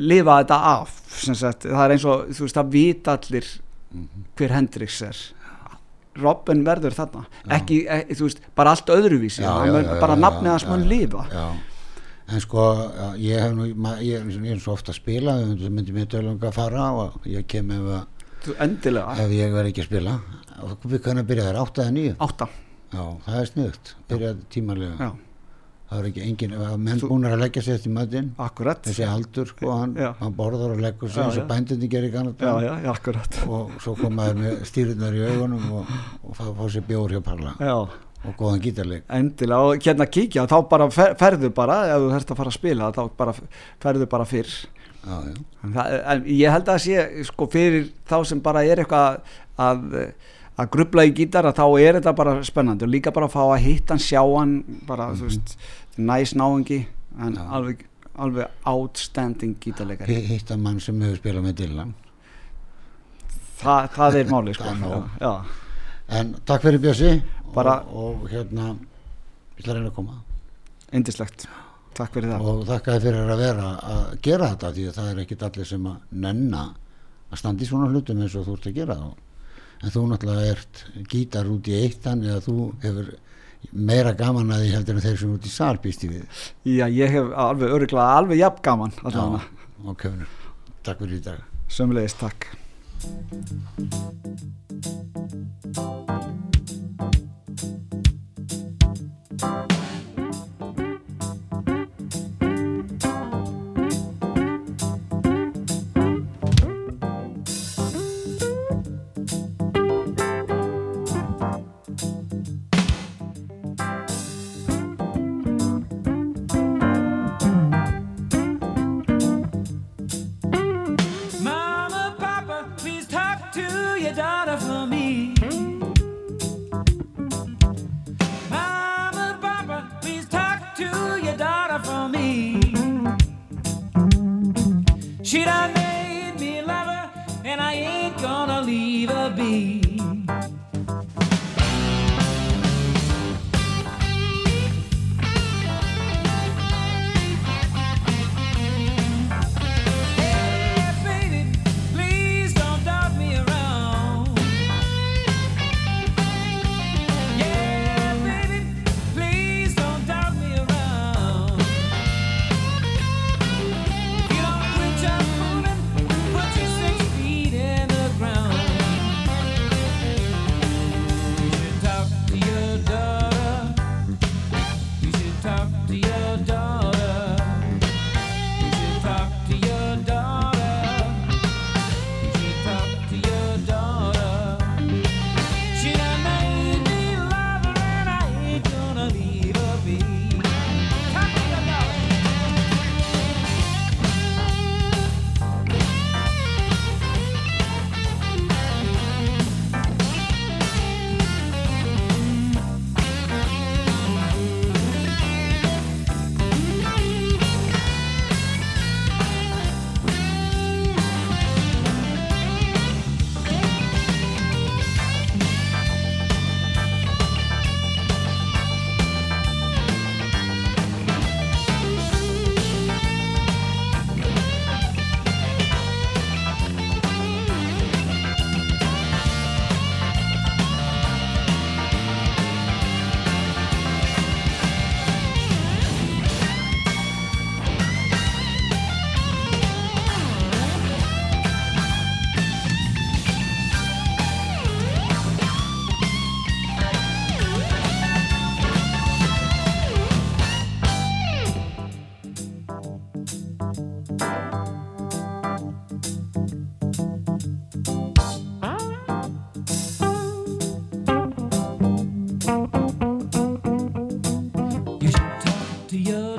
lifa 0.00 0.40
þetta 0.40 0.60
af 0.70 0.94
sem 1.20 1.36
sagt, 1.36 1.68
það 1.68 1.84
er 1.84 1.94
eins 1.96 2.06
og 2.08 2.32
þú 2.32 2.46
veist 2.46 2.58
það 2.58 2.72
vita 2.74 3.16
allir 3.18 3.52
hver 4.38 4.54
Hendrix 4.54 5.00
er. 5.02 5.20
Robin 6.20 6.62
verður 6.66 6.94
þarna. 6.94 7.24
Ekki, 7.54 7.80
ekki, 7.90 8.16
þú 8.18 8.26
veist, 8.26 8.40
bara 8.58 8.74
allt 8.74 8.90
öðruvísi. 8.92 9.42
Já, 9.44 9.50
já, 9.66 9.72
mun, 9.72 9.86
já, 9.86 9.92
bara 10.02 10.16
nafnið 10.18 10.50
hans 10.52 10.66
mun 10.68 10.86
lifa. 10.90 11.24
Já, 11.30 11.44
en 12.30 12.42
sko 12.44 12.64
ég 13.18 13.42
hef 13.42 13.54
nú, 13.56 13.68
ég, 14.04 14.26
ég 14.30 14.54
er 14.54 14.62
svo 14.62 14.76
ofta 14.76 14.94
að 14.94 15.00
spila 15.00 15.36
það 15.40 15.68
myndi 15.70 15.94
mér 15.96 16.08
dölunga 16.12 16.50
að 16.50 16.58
fara 16.58 16.88
og 17.04 17.26
ég 17.28 17.46
kem 17.50 17.70
ef, 17.74 17.90
Þú 18.40 18.54
ef 18.56 19.32
ég 19.36 19.52
verð 19.52 19.68
ekki 19.68 19.82
að 19.82 19.88
spila. 19.90 20.12
Og 20.64 20.84
við 20.88 21.02
kannan 21.04 21.26
byrja 21.28 21.48
þær, 21.50 21.58
átta 21.60 21.82
eða 21.84 21.96
nýju 21.96 22.14
átta. 22.24 22.46
Já, 22.90 23.02
það 23.24 23.40
er 23.40 23.50
sniðugt, 23.50 23.90
byrja 24.10 24.30
tímalega. 24.52 24.96
Já, 24.96 25.10
það 25.90 26.00
er 26.00 26.08
ekki 26.10 26.24
engin, 26.26 26.54
menn 26.86 27.02
búnar 27.04 27.36
að 27.36 27.42
leggja 27.44 27.62
sér 27.66 27.78
eftir 27.78 27.94
matinn. 27.94 28.30
Akkurat. 28.40 28.82
Þessi 28.88 29.06
aldur, 29.06 29.52
sko, 29.52 29.72
hann, 29.76 29.94
hann 30.20 30.36
borðar 30.36 30.74
og 30.74 30.82
leggur 30.82 31.12
Já, 31.12 31.22
eins 31.26 31.40
og 31.40 31.48
bændinni 31.50 31.90
gerir 31.92 32.12
kannan 32.14 32.36
og 33.46 33.74
svo 33.80 33.96
koma 34.00 34.30
þær 34.30 34.40
með 34.40 34.62
stýrurnar 34.72 35.16
í 35.16 35.24
augunum 35.28 35.72
og, 35.80 35.96
og 36.24 36.40
fá 36.40 36.64
sér 36.72 36.86
bjór 36.88 37.16
hjá 37.16 37.24
Parla. 37.28 37.54
Já, 37.60 37.76
og 38.24 38.34
góðan 38.36 38.60
gítarleik. 38.64 39.04
Endilega 39.16 39.60
og 39.70 39.80
hérna 39.86 40.06
kíkja 40.12 40.44
þá 40.50 40.56
bara 40.68 40.90
fer, 40.92 41.14
ferðu 41.20 41.50
bara, 41.56 41.78
ef 41.88 42.02
þú 42.02 42.10
þarfst 42.14 42.32
að 42.34 42.40
fara 42.42 42.52
að 42.52 42.58
spila 42.58 42.90
þá 42.92 43.02
bara 43.16 43.34
ferðu 43.80 44.08
bara 44.12 44.26
fyrr. 44.28 44.50
Já, 45.00 45.14
já. 45.24 45.34
en, 45.64 45.72
það, 45.72 45.94
en 46.12 46.24
ég 46.36 46.52
held 46.52 46.68
að 46.68 46.82
sé 46.84 47.04
sko 47.24 47.46
fyrir 47.48 47.86
þá 48.10 48.18
sem 48.28 48.42
bara 48.44 48.64
er 48.68 48.82
eitthvað 48.82 49.22
að, 49.56 49.86
að 50.60 50.68
grubla 50.74 51.06
í 51.08 51.14
gítara 51.16 51.54
þá 51.56 51.64
er 51.80 51.96
þetta 51.96 52.12
bara 52.18 52.34
spennandi 52.44 52.84
og 52.84 52.92
líka 52.92 53.12
bara 53.16 53.30
að 53.30 53.32
fá 53.38 53.40
að 53.46 53.62
hitta 53.64 53.96
hann, 53.96 54.02
sjá 54.04 54.20
hann 54.20 54.52
bara, 54.88 55.06
þú 55.16 55.30
veist, 55.30 55.54
næs 55.96 56.34
náungi 56.36 56.82
en 57.24 57.38
Já. 57.40 57.46
alveg, 57.56 57.86
alveg 58.20 58.52
outstanding 58.68 59.56
gítarleikari. 59.64 60.12
Hi- 60.20 60.34
hitta 60.34 60.60
mann 60.60 60.76
sem 60.84 61.00
hefur 61.00 61.16
spilað 61.22 61.48
með 61.48 61.56
Dylan. 61.62 61.94
Þa, 63.60 63.74
það 63.96 64.20
er 64.20 64.30
máli 64.30 64.54
sko. 64.56 65.32
En 66.10 66.30
takk 66.48 66.64
fyrir 66.64 66.80
Bjössi 66.82 67.10
Bara- 67.54 67.80
og, 67.90 68.22
og 68.24 68.28
hérna 68.30 68.74
ég 68.74 69.62
ætla 69.62 69.72
að 69.72 69.78
reyna 69.78 69.90
að 69.90 69.96
koma. 69.96 70.18
Indislegt 70.92 71.46
takk 71.94 72.14
fyrir 72.14 72.30
það. 72.32 72.46
Og 72.50 72.60
þakka 72.68 72.94
þér 72.96 73.06
fyrir 73.06 73.32
að 73.34 73.42
vera 73.44 73.70
að 73.94 74.04
gera 74.26 74.52
þetta 74.52 74.74
því 74.76 74.84
að 74.88 74.94
það 74.98 75.10
er 75.10 75.24
ekkit 75.24 75.42
allir 75.48 75.68
sem 75.70 75.88
að 75.90 75.96
nenna 76.26 76.62
að 77.30 77.42
standa 77.42 77.64
í 77.64 77.68
svona 77.70 77.90
hlutum 77.90 78.22
eins 78.22 78.36
og 78.38 78.46
þú 78.46 78.54
ert 78.58 78.70
að 78.70 78.78
gera. 78.80 78.96
En 79.80 79.94
þú 79.94 80.04
náttúrulega 80.10 80.54
ert 80.54 80.84
gítar 81.12 81.50
út 81.50 81.68
í 81.70 81.76
eitt 81.78 82.00
þannig 82.04 82.34
að 82.36 82.46
þú 82.48 82.56
hefur 82.84 83.12
meira 83.72 84.12
gaman 84.16 84.52
að 84.54 84.64
því 84.64 84.72
heldur 84.74 84.98
en 84.98 85.04
þeir 85.04 85.18
sem 85.20 85.34
út 85.36 85.46
í 85.46 85.52
sal 85.52 85.76
býst 85.82 86.04
í 86.06 86.10
við. 86.12 86.24
Já, 86.64 86.86
ég 86.88 87.14
hef 87.16 87.32
alveg 87.44 87.76
öruglega 87.76 88.16
alveg 88.20 88.40
jafn 88.40 88.64
gaman 88.64 88.96
allavega, 89.04 89.44
ok, 89.92 90.08
takk 90.86 91.04
fyrir 91.04 91.20
í 91.20 91.24
dag. 91.28 91.44
Sömulegist 91.70 92.20
takk 92.20 92.48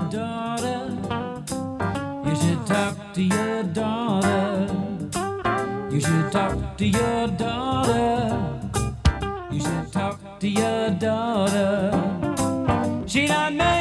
daughter. 0.10 0.89
You 2.26 2.36
should 2.36 2.66
talk 2.66 3.14
to 3.14 3.22
your 3.22 3.64
daughter. 3.64 4.68
You 5.91 5.99
should 5.99 6.32
talk 6.32 6.78
to 6.78 6.86
your 6.88 7.28
daughter. 7.28 8.38
You 9.52 9.60
should 9.60 9.91
talk 9.91 10.39
to 10.39 10.47
your 10.47 10.89
daughter. 10.91 11.91
She 13.06 13.28
done 13.28 13.58
made 13.58 13.81